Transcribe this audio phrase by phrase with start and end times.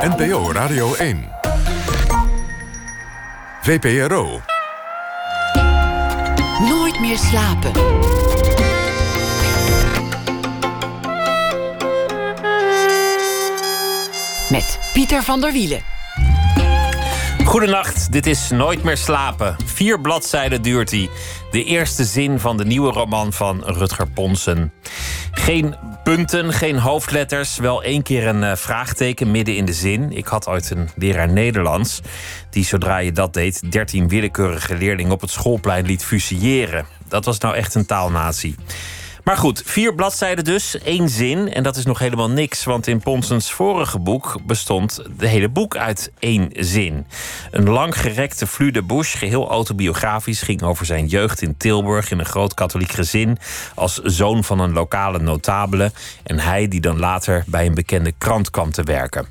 [0.00, 1.24] NPO Radio 1.
[3.62, 4.40] VPRO.
[6.68, 7.72] Nooit meer slapen.
[14.50, 15.80] Met Pieter van der Wielen.
[17.44, 19.56] Goedenacht, dit is Nooit meer slapen.
[19.64, 21.10] Vier bladzijden duurt hij.
[21.50, 24.72] De eerste zin van de nieuwe roman van Rutger Ponsen.
[25.32, 25.74] Geen
[26.14, 30.12] punten, geen hoofdletters, wel één keer een uh, vraagteken midden in de zin.
[30.12, 32.00] Ik had ooit een leraar Nederlands
[32.50, 36.86] die, zodra je dat deed, 13 willekeurige leerlingen op het schoolplein liet fusilleren.
[37.08, 38.54] Dat was nou echt een taalnatie.
[39.26, 41.52] Maar goed, vier bladzijden dus, één zin.
[41.52, 45.76] En dat is nog helemaal niks, want in Ponsens vorige boek bestond de hele boek
[45.76, 47.06] uit één zin.
[47.50, 52.24] Een langgerekte Flu de Bush, geheel autobiografisch, ging over zijn jeugd in Tilburg in een
[52.24, 53.38] groot katholiek gezin.
[53.74, 55.92] Als zoon van een lokale notabele.
[56.22, 59.26] En hij die dan later bij een bekende krant kwam te werken.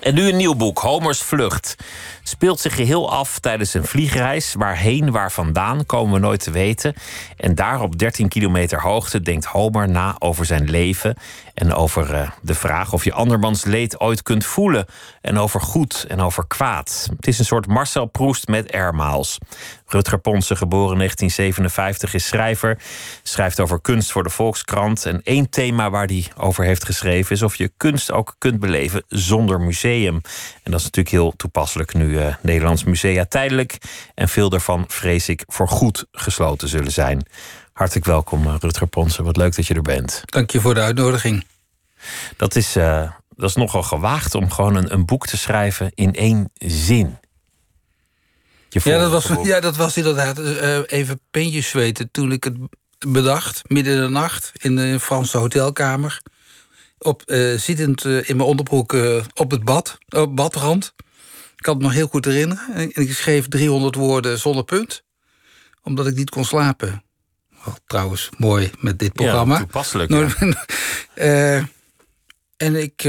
[0.00, 1.76] En nu een nieuw boek, Homers Vlucht.
[2.22, 4.54] Speelt zich geheel af tijdens een vliegreis.
[4.54, 6.94] Waarheen, waar vandaan, komen we nooit te weten.
[7.36, 11.16] En daar op 13 kilometer hoogte denkt Homer na over zijn leven.
[11.54, 14.86] En over uh, de vraag of je andermans leed ooit kunt voelen.
[15.20, 17.08] En over goed en over kwaad.
[17.16, 19.38] Het is een soort Marcel Proust met airmaals.
[19.86, 22.78] Rutger Ponsen, geboren in 1957, is schrijver.
[23.22, 25.06] Schrijft over kunst voor de Volkskrant.
[25.06, 29.02] En één thema waar hij over heeft geschreven is of je kunst ook kunt beleven
[29.08, 30.20] zonder museum.
[30.70, 33.78] En dat is natuurlijk heel toepasselijk nu uh, Nederlands musea tijdelijk.
[34.14, 37.26] En veel daarvan, vrees ik, voor goed gesloten zullen zijn.
[37.72, 39.24] Hartelijk welkom, uh, Rutger Ponsen.
[39.24, 40.22] Wat leuk dat je er bent.
[40.24, 41.44] Dank je voor de uitnodiging.
[42.36, 46.14] Dat is, uh, dat is nogal gewaagd om gewoon een, een boek te schrijven in
[46.14, 47.18] één zin.
[48.68, 52.56] Ja dat, was, ja, dat was inderdaad uh, even peentjes zweten toen ik het
[52.98, 56.20] bedacht, midden in de nacht, in de Franse hotelkamer.
[57.02, 58.92] Op, uh, zittend uh, in mijn onderbroek
[59.34, 60.94] op het bad, op badrand.
[61.56, 62.74] Ik kan het nog heel goed herinneren.
[62.74, 65.02] En ik schreef 300 woorden zonder punt,
[65.82, 67.02] omdat ik niet kon slapen.
[67.66, 69.54] Oh, trouwens, mooi met dit programma.
[69.54, 70.10] Ja, toepasselijk.
[71.14, 71.68] Ja.
[72.56, 73.02] en ik,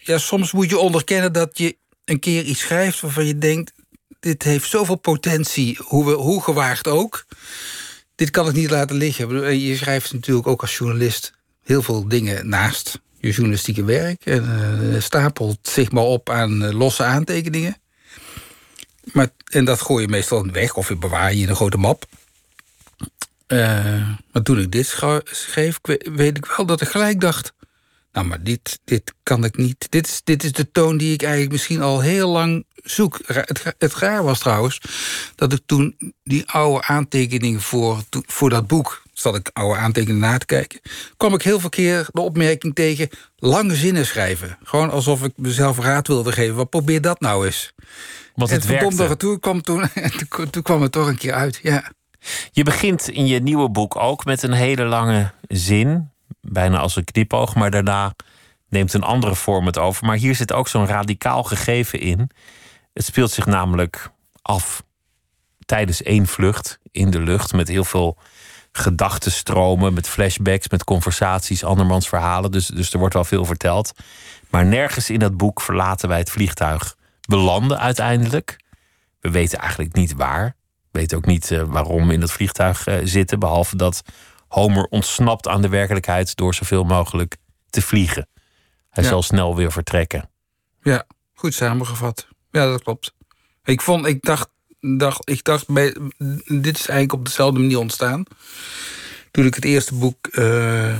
[0.00, 3.72] ja, soms moet je onderkennen dat je een keer iets schrijft waarvan je denkt:
[4.20, 7.26] dit heeft zoveel potentie, hoe, we, hoe gewaagd ook.
[8.14, 9.58] Dit kan ik niet laten liggen.
[9.60, 11.32] Je schrijft natuurlijk ook als journalist
[11.66, 14.26] heel veel dingen naast je journalistieke werk.
[14.26, 14.44] En
[14.92, 17.76] uh, stapelt zich maar op aan uh, losse aantekeningen.
[19.12, 22.04] Maar, en dat gooi je meestal weg of je bewaar je in een grote map.
[23.48, 23.58] Uh,
[24.32, 25.78] maar toen ik dit schreef,
[26.12, 27.52] weet ik wel dat ik gelijk dacht...
[28.12, 29.86] nou, maar dit, dit kan ik niet.
[29.90, 33.20] Dit is, dit is de toon die ik eigenlijk misschien al heel lang zoek.
[33.26, 34.80] Het, het raar was trouwens
[35.34, 39.04] dat ik toen die oude aantekeningen voor, voor dat boek...
[39.18, 40.80] zat ik oude aantekeningen na te kijken...
[41.16, 44.58] kwam ik heel veel keer de opmerking tegen lange zinnen schrijven.
[44.62, 46.54] Gewoon alsof ik mezelf raad wilde geven.
[46.54, 47.72] Wat probeer dat nou eens?
[48.34, 49.90] Want het en verdomd toe kwam toen,
[50.50, 51.92] toen kwam het toch een keer uit, ja.
[52.50, 56.10] Je begint in je nieuwe boek ook met een hele lange zin.
[56.40, 58.14] Bijna als een knipoog, maar daarna
[58.68, 60.06] neemt een andere vorm het over.
[60.06, 62.30] Maar hier zit ook zo'n radicaal gegeven in.
[62.92, 64.10] Het speelt zich namelijk
[64.42, 64.82] af
[65.64, 68.18] tijdens één vlucht in de lucht met heel veel
[68.76, 72.50] gedachtenstromen, met flashbacks, met conversaties, andermans verhalen.
[72.50, 73.92] Dus, dus er wordt wel veel verteld.
[74.50, 76.96] Maar nergens in dat boek verlaten wij het vliegtuig.
[77.20, 78.56] We landen uiteindelijk.
[79.20, 80.56] We weten eigenlijk niet waar.
[80.90, 84.02] We weten ook niet uh, waarom we in dat vliegtuig uh, zitten, behalve dat
[84.48, 87.36] Homer ontsnapt aan de werkelijkheid door zoveel mogelijk
[87.70, 88.28] te vliegen.
[88.90, 89.10] Hij ja.
[89.10, 90.30] zal snel weer vertrekken.
[90.82, 91.04] Ja,
[91.34, 92.28] goed samengevat.
[92.50, 93.14] Ja, dat klopt.
[93.64, 94.48] Ik vond, ik dacht,
[95.24, 95.96] ik dacht bij,
[96.46, 98.24] dit is eigenlijk op dezelfde manier ontstaan.
[99.30, 100.94] Toen ik het eerste boek uh,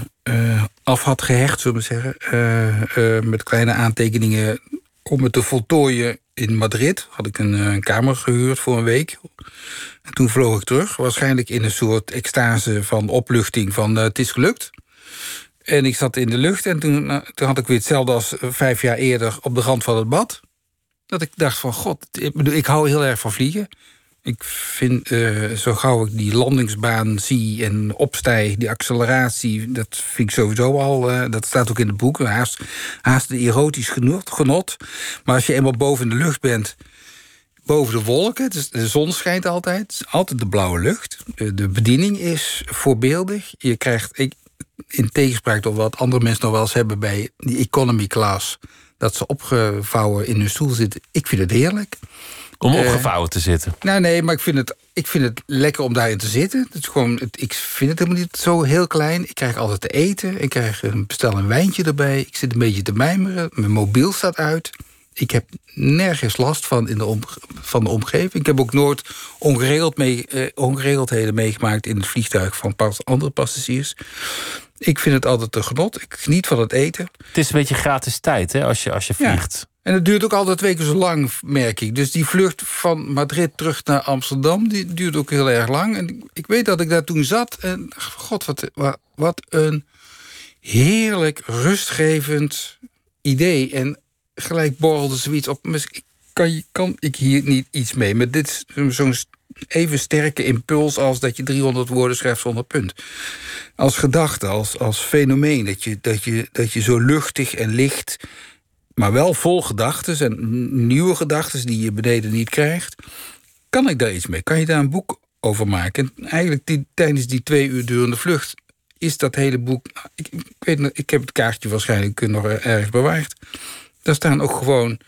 [0.83, 2.17] af had gehecht, zullen we zeggen,
[2.97, 4.61] uh, met kleine aantekeningen
[5.03, 9.19] om het te voltooien in Madrid, had ik een, een, kamer gehuurd voor een week.
[10.03, 14.31] En toen vloog ik terug, waarschijnlijk in een soort extase van opluchting van het is
[14.31, 14.71] gelukt.
[15.63, 18.83] En ik zat in de lucht en toen, toen had ik weer hetzelfde als vijf
[18.83, 20.41] jaar eerder op de rand van het bad.
[21.07, 23.69] Dat ik dacht van, god, ik, ik hou heel erg van vliegen.
[24.23, 29.73] Ik vind, uh, zo gauw ik die landingsbaan zie en opstij, die acceleratie...
[29.73, 32.61] dat vind ik sowieso al, uh, dat staat ook in het boek, haast,
[33.01, 34.77] haast erotisch genot, genot.
[35.25, 36.77] Maar als je eenmaal boven de lucht bent,
[37.65, 38.51] boven de wolken...
[38.51, 41.17] Dus de zon schijnt altijd, altijd de blauwe lucht.
[41.35, 43.55] De bediening is voorbeeldig.
[43.59, 44.33] Je krijgt, ik,
[44.89, 46.99] in tegenspraak tot wat andere mensen nog wel eens hebben...
[46.99, 48.59] bij die economy class
[48.99, 51.01] dat ze opgevouwen in hun stoel zitten.
[51.11, 51.97] Ik vind het heerlijk.
[52.59, 53.75] Om opgevouwen uh, te zitten?
[53.81, 56.67] Nou nee, maar ik vind, het, ik vind het lekker om daarin te zitten.
[56.71, 59.29] Het is gewoon, het, ik vind het helemaal niet zo heel klein.
[59.29, 60.43] Ik krijg altijd te eten.
[60.43, 62.21] Ik krijg een, bestel een wijntje erbij.
[62.21, 63.51] Ik zit een beetje te mijmeren.
[63.53, 64.71] Mijn mobiel staat uit.
[65.13, 65.45] ik heb
[65.75, 67.21] nergens last van in de om,
[67.61, 68.35] van de omgeving.
[68.35, 69.03] Ik heb ook nooit
[69.39, 73.95] ongeregeld mee, eh, ongeregeldheden meegemaakt in het vliegtuig van pas, andere passagiers.
[74.79, 76.03] Ik vind het altijd een genot.
[76.03, 77.09] Ik geniet van het eten.
[77.27, 79.67] Het is een beetje gratis tijd hè, als je, als je vliegt.
[79.83, 81.95] En het duurt ook altijd twee keer zo lang, merk ik.
[81.95, 84.69] Dus die vlucht van Madrid terug naar Amsterdam...
[84.69, 85.97] die duurt ook heel erg lang.
[85.97, 87.57] En ik weet dat ik daar toen zat...
[87.61, 89.85] en god, wat, wat, wat een
[90.61, 92.79] heerlijk, rustgevend
[93.23, 93.73] idee.
[93.73, 93.99] En
[94.35, 95.67] gelijk borrelde zoiets op.
[96.33, 98.15] Kan, kan ik hier niet iets mee?
[98.15, 98.65] Maar dit is
[98.97, 99.15] zo'n
[99.69, 102.95] even sterke impuls als dat je 300 woorden schrijft zonder punt.
[103.75, 105.65] Als gedachte, als, als fenomeen.
[105.65, 108.17] Dat je, dat, je, dat je zo luchtig en licht,
[108.95, 112.95] maar wel vol gedachten en nieuwe gedachten die je beneden niet krijgt.
[113.71, 114.43] Kan ik daar iets mee?
[114.43, 116.13] Kan je daar een boek over maken?
[116.17, 118.55] En eigenlijk die, tijdens die twee uur durende vlucht
[118.99, 119.87] is dat hele boek.
[120.15, 123.35] Ik, weet, ik heb het kaartje waarschijnlijk nog ergens bewaard.
[124.03, 124.99] Daar staan ook gewoon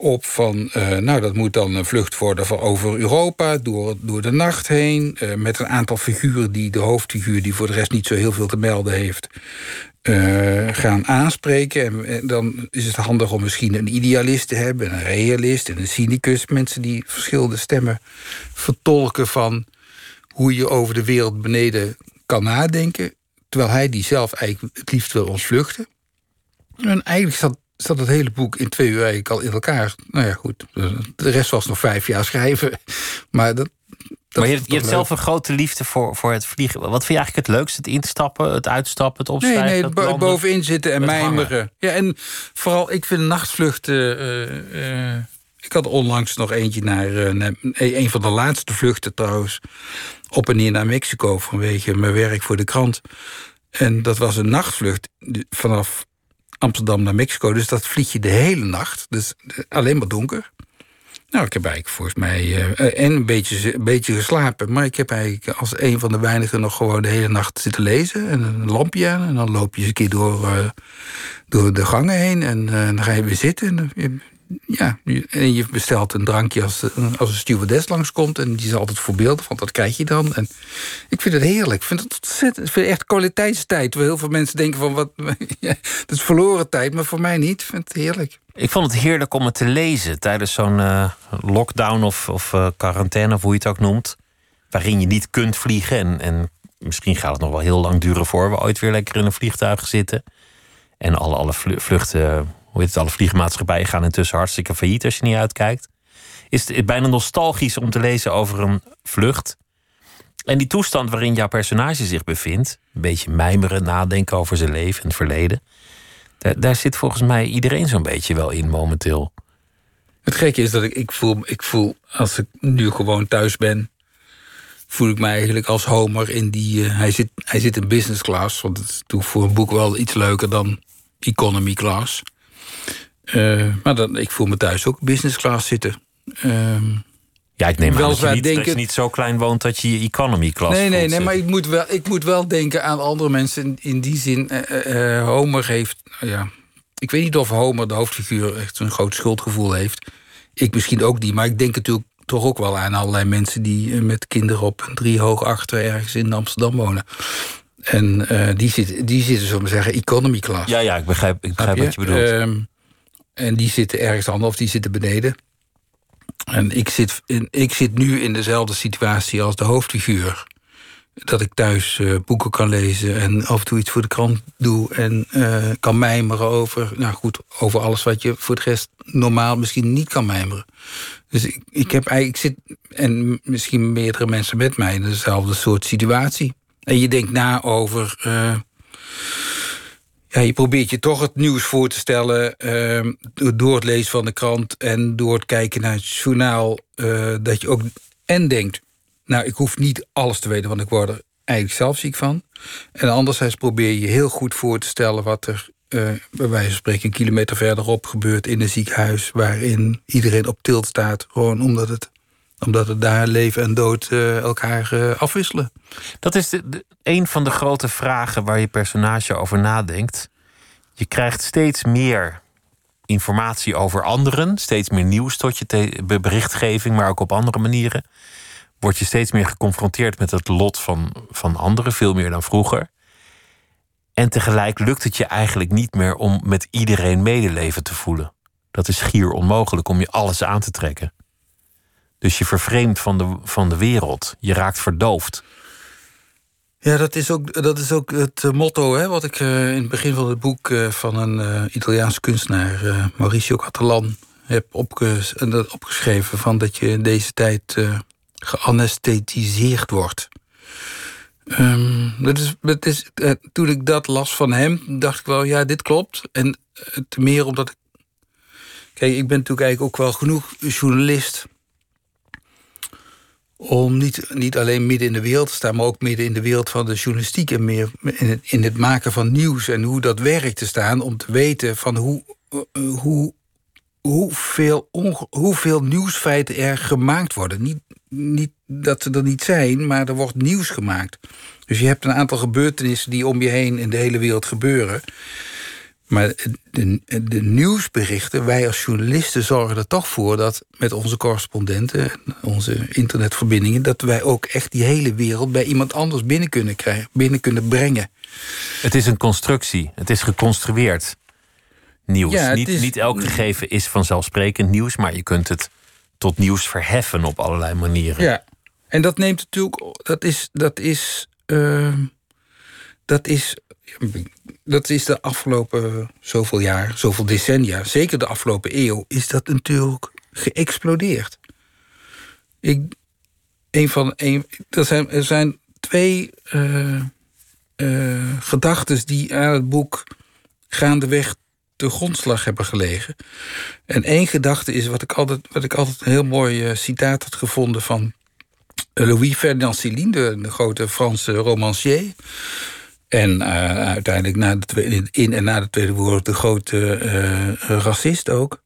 [0.00, 4.22] op van, uh, nou dat moet dan een vlucht worden van over Europa, door, door
[4.22, 7.90] de nacht heen, uh, met een aantal figuren die de hoofdfiguur, die voor de rest
[7.90, 9.26] niet zo heel veel te melden heeft,
[10.02, 11.84] uh, gaan aanspreken.
[11.84, 15.78] En, en, dan is het handig om misschien een idealist te hebben, een realist en
[15.78, 17.98] een cynicus, mensen die verschillende stemmen
[18.52, 19.64] vertolken van
[20.34, 21.96] hoe je over de wereld beneden
[22.26, 23.14] kan nadenken,
[23.48, 25.86] terwijl hij die zelf eigenlijk het liefst wil ontvluchten.
[26.76, 29.94] En eigenlijk zat zat het hele boek in twee uur eigenlijk al in elkaar.
[30.06, 30.64] Nou ja, goed.
[31.16, 32.70] De rest was nog vijf jaar schrijven.
[33.30, 33.68] Maar dat.
[34.32, 36.80] maar je, je hebt zelf een grote liefde voor, voor het vliegen.
[36.80, 37.76] Wat vind je eigenlijk het leukste?
[37.76, 39.64] Het instappen, het uitstappen, het opstijgen?
[39.64, 41.72] Nee, nee, bo bovenin zitten en mijmeren.
[41.78, 42.14] Ja, en
[42.52, 44.20] vooral, ik vind nachtvluchten...
[44.74, 45.16] Uh, uh,
[45.60, 49.60] ik had onlangs nog eentje naar, uh, naar, een van de laatste vluchten trouwens...
[50.28, 53.00] op en neer naar Mexico vanwege mijn werk voor de krant.
[53.70, 55.08] En dat was een nachtvlucht
[55.50, 56.06] vanaf
[56.58, 57.52] Amsterdam naar Mexico.
[57.52, 59.06] Dus dat vlieg je de hele nacht.
[59.08, 59.34] Dus
[59.68, 60.50] alleen maar donker.
[61.30, 64.72] Nou, ik heb eigenlijk volgens mij uh, en een beetje, een beetje geslapen.
[64.72, 67.82] Maar ik heb eigenlijk als een van de weinigen nog gewoon de hele nacht zitten
[67.82, 68.28] lezen.
[68.28, 69.28] En een lampje aan.
[69.28, 70.72] En dan loop je eens een keer door,
[71.48, 72.42] door de gangen heen.
[72.42, 73.90] En dan ga je weer zitten.
[73.96, 74.22] En
[74.66, 74.98] ja,
[75.30, 76.82] en je bestelt een drankje als,
[77.18, 78.38] als een stewardess langskomt.
[78.38, 80.34] En die is altijd voorbeeldig, want dat krijg je dan.
[80.34, 80.48] En
[81.08, 81.80] ik vind het heerlijk.
[81.80, 82.66] Ik vind het ontzettend.
[82.66, 83.94] Ik vind het echt kwaliteitstijd.
[83.94, 85.10] Waar heel veel mensen denken van wat.
[86.06, 87.60] Dat is verloren tijd, maar voor mij niet.
[87.60, 88.40] Ik vind het heerlijk.
[88.52, 91.10] Ik vond het heerlijk om het te lezen tijdens zo'n uh,
[91.40, 94.16] lockdown of, of uh, quarantaine, of hoe je het ook noemt.
[94.70, 95.98] Waarin je niet kunt vliegen.
[95.98, 99.16] En, en misschien gaat het nog wel heel lang duren voor we ooit weer lekker
[99.16, 100.22] in een vliegtuig zitten.
[100.98, 105.24] En alle, alle vluchten hoe heet het, alle vliegmaatschappijen gaan intussen hartstikke failliet als je
[105.24, 105.88] niet uitkijkt.
[106.48, 109.56] Is het bijna nostalgisch om te lezen over een vlucht.
[110.44, 115.02] En die toestand waarin jouw personage zich bevindt, een beetje mijmeren, nadenken over zijn leven
[115.02, 115.60] en het verleden.
[116.58, 119.32] Daar, zit volgens mij iedereen zo'n beetje wel in momenteel.
[120.22, 123.90] Het gekke is dat ik, ik, voel, ik voel, als ik nu gewoon thuis ben,
[124.86, 126.84] voel ik me eigenlijk als Homer in die.
[126.84, 129.96] Uh, hij, zit, hij zit in business class, want het is voor een boek wel
[129.96, 130.82] iets leuker dan
[131.18, 132.22] economy class.
[133.34, 136.02] Uh, maar dan, ik voel me thuis ook business class zitten.
[136.44, 136.52] Uh,
[137.54, 138.64] ja, ik neem aan dat je, niet, denken...
[138.64, 141.24] dat je niet zo klein woont dat je je economy class Nee, nee, nee, zitten.
[141.24, 143.64] maar ik moet, wel, ik moet wel denken aan andere mensen.
[143.64, 144.50] In, in die zin,
[144.86, 145.96] uh, Homer heeft...
[146.20, 146.48] ja,
[146.98, 150.10] ik weet niet of Homer, de hoofdfiguur, echt een groot schuldgevoel heeft.
[150.54, 153.62] Ik misschien ook niet, maar ik denk natuurlijk toch ook wel aan allerlei mensen...
[153.62, 157.04] die met kinderen op een drie hoog achter ergens in Amsterdam wonen.
[157.82, 160.70] En uh, die, zitten, die zitten, zullen we zeggen, economy class.
[160.70, 162.48] Ja, ja, ik begrijp, ik begrijp wat je bedoelt.
[162.48, 162.56] Uh,
[163.38, 165.34] en die zitten ergens anders of die zitten beneden.
[166.44, 170.46] En ik zit, in, ik zit nu in dezelfde situatie als de hoofdfiguur.
[171.14, 174.40] Dat ik thuis uh, boeken kan lezen en af en toe iets voor de krant
[174.56, 174.94] doe.
[174.94, 179.56] En uh, kan mijmeren over, nou goed, over alles wat je voor de rest normaal
[179.56, 180.64] misschien niet kan mijmeren.
[181.28, 182.54] Dus ik, ik heb ik zit,
[182.88, 186.54] en misschien meerdere mensen met mij, in dezelfde soort situatie.
[186.80, 188.14] En je denkt na over.
[188.26, 188.54] Uh,
[190.38, 193.12] ja, je probeert je toch het nieuws voor te stellen uh,
[193.54, 196.78] door het lezen van de krant en door het kijken naar het journaal.
[196.96, 197.80] Uh, dat je ook
[198.24, 198.80] en denkt,
[199.24, 202.42] nou, ik hoef niet alles te weten, want ik word er eigenlijk zelf ziek van.
[202.92, 206.76] En anderzijds probeer je heel goed voor te stellen wat er uh, bij wijze van
[206.76, 211.88] spreken een kilometer verderop gebeurt in een ziekenhuis, waarin iedereen op tilt staat, gewoon omdat
[211.88, 212.10] het
[212.66, 215.72] omdat het daar leven en dood uh, elkaar uh, afwisselen.
[216.18, 220.28] Dat is de, een van de grote vragen waar je personage over nadenkt.
[220.94, 222.40] Je krijgt steeds meer
[223.04, 228.04] informatie over anderen, steeds meer nieuws tot je berichtgeving, maar ook op andere manieren.
[228.78, 232.90] Word je steeds meer geconfronteerd met het lot van, van anderen, veel meer dan vroeger.
[234.14, 238.32] En tegelijk lukt het je eigenlijk niet meer om met iedereen medeleven te voelen.
[238.70, 241.12] Dat is schier onmogelijk om je alles aan te trekken.
[242.18, 244.36] Dus je vervreemdt van de, van de wereld.
[244.38, 245.42] Je raakt verdoofd.
[246.80, 249.80] Ja, dat is ook, dat is ook het eh, motto hè, wat ik uh, in
[249.80, 255.34] het begin van het boek uh, van een uh, Italiaanse kunstenaar, Mauricio Catalan, heb opges
[255.68, 256.38] opgeschreven.
[256.38, 257.76] Van dat je in deze tijd
[258.34, 260.28] geanesthetiseerd wordt.
[261.44, 263.10] Um, dat is, dat is,
[263.52, 266.22] toen ik dat las van hem, dacht ik wel, ja, dit klopt.
[266.32, 266.58] En
[267.08, 267.76] te meer omdat ik.
[268.94, 271.46] Kijk, ik ben natuurlijk eigenlijk ook wel genoeg journalist
[273.60, 276.40] om niet, niet alleen midden in de wereld te staan, maar ook midden in de
[276.40, 280.00] wereld van de journalistiek en meer in het, in het maken van nieuws en hoe
[280.00, 283.34] dat werkt te staan, om te weten van hoe, uh, hoe,
[284.00, 284.88] hoeveel,
[285.30, 287.62] hoeveel nieuwsfeiten er gemaakt worden.
[287.62, 291.18] Niet, niet dat ze er niet zijn, maar er wordt nieuws gemaakt.
[291.66, 295.00] Dus je hebt een aantal gebeurtenissen die om je heen in de hele wereld gebeuren.
[296.08, 296.34] Maar
[296.70, 302.10] de, de, nieuwsberichten, wij als journalisten zorgen er toch voor dat met onze correspondenten,
[302.42, 307.08] onze internetverbindingen, dat wij ook echt die hele wereld bij iemand anders binnen kunnen krijgen,
[307.12, 308.10] binnen kunnen brengen.
[308.80, 311.16] Het is een constructie, het is geconstrueerd
[312.06, 312.32] nieuws.
[312.32, 315.70] Ja, niet, is, niet elk gegeven is vanzelfsprekend nieuws, maar je kunt het
[316.18, 318.24] tot nieuws verheffen op allerlei manieren.
[318.24, 318.44] Ja,
[318.88, 321.94] en dat neemt natuurlijk, dat is, dat is, uh,
[323.04, 323.56] dat is
[324.64, 330.12] dat is de afgelopen zoveel jaar, zoveel decennia, zeker de afgelopen eeuw, is dat natuurlijk
[330.30, 331.38] geëxplodeerd.
[332.60, 332.80] Ik,
[333.70, 337.02] een van, een, er, zijn, er zijn twee uh,
[337.76, 340.04] uh, gedachten die aan het boek
[340.68, 341.34] gaandeweg
[341.76, 343.16] de grondslag hebben gelegen.
[343.84, 347.22] En één gedachte is wat ik altijd, wat ik altijd een heel mooi uh, citaat
[347.22, 348.12] had gevonden van
[348.94, 352.12] Louis Ferdinand Céline, de, de grote Franse romancier.
[353.08, 357.78] En uh, uiteindelijk na de tweede, in en na de Tweede Wereldoorlog de grote uh,
[357.80, 358.62] racist ook.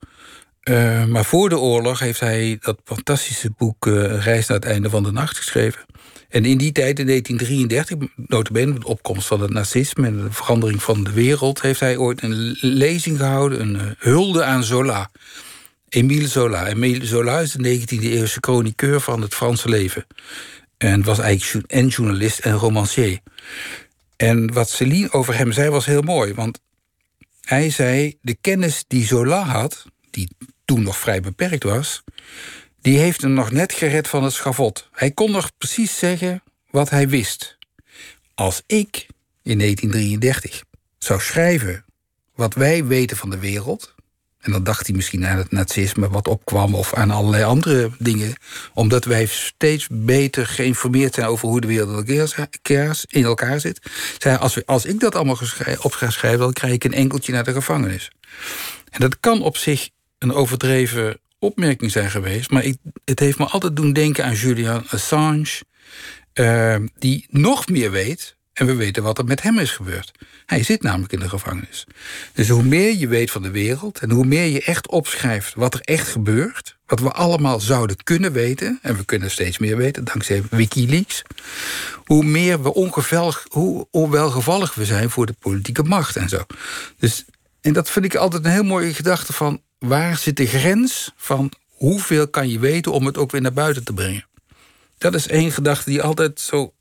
[1.09, 5.13] Maar voor de oorlog heeft hij dat fantastische boek Reis naar het einde van de
[5.13, 5.81] nacht geschreven.
[6.29, 10.83] En in die tijd, in 1933, notabene de opkomst van het nazisme en de verandering
[10.83, 15.11] van de wereld, heeft hij ooit een lezing gehouden, een hulde aan Zola.
[15.89, 16.67] Emile Zola.
[16.67, 20.07] Emile Zola is de 19e eeuwse chroniqueur van het Franse leven.
[20.79, 23.19] En was eigenlijk en journalist en romancier.
[24.23, 26.35] En wat Celine over hem zei was heel mooi.
[26.35, 26.61] Want
[27.41, 29.85] hij zei, de kennis die Zola had...
[30.11, 30.29] die
[30.65, 32.03] toen nog vrij beperkt was...
[32.81, 34.89] die heeft hem nog net gered van het schavot.
[34.93, 37.59] Hij kon nog precies zeggen wat hij wist.
[38.35, 39.07] Als ik
[39.43, 40.65] in 1933
[40.99, 41.85] zou schrijven
[42.35, 43.95] wat wij weten van de wereld...
[44.43, 48.35] En dan dacht hij misschien aan het nazisme wat opkwam of aan allerlei andere dingen.
[48.75, 52.09] Omdat wij steeds beter geïnformeerd zijn over hoe de wereld
[53.11, 53.81] in elkaar zit.
[54.19, 55.39] Zei, als, we, als ik dat allemaal
[55.81, 58.11] op ga schrijven, dan krijg ik een enkeltje naar de gevangenis.
[58.91, 62.51] En dat kan op zich een overdreven opmerking zijn geweest.
[62.51, 65.61] Maar ik, het heeft me altijd doen denken aan Julian Assange.
[66.35, 70.13] Uh, die nog meer weet en we weten wat er met hem is gebeurd.
[70.47, 71.87] Hij zit namelijk in de gevangenis.
[72.33, 75.75] Dus hoe meer je weet van de wereld en hoe meer je echt opschrijft wat
[75.75, 80.05] er echt gebeurt, wat we allemaal zouden kunnen weten, en we kunnen steeds meer weten
[80.05, 81.23] dankzij Wikileaks,
[82.05, 86.47] hoe meer we ongevallig, hoe onwelgevallig we zijn voor de politieke macht en zo.
[86.99, 87.25] Dus,
[87.61, 91.53] en dat vind ik altijd een heel mooie gedachte van waar zit de grens van
[91.69, 94.27] hoeveel kan je weten om het ook weer naar buiten te brengen.
[94.99, 96.75] Dat is één gedachte die altijd zo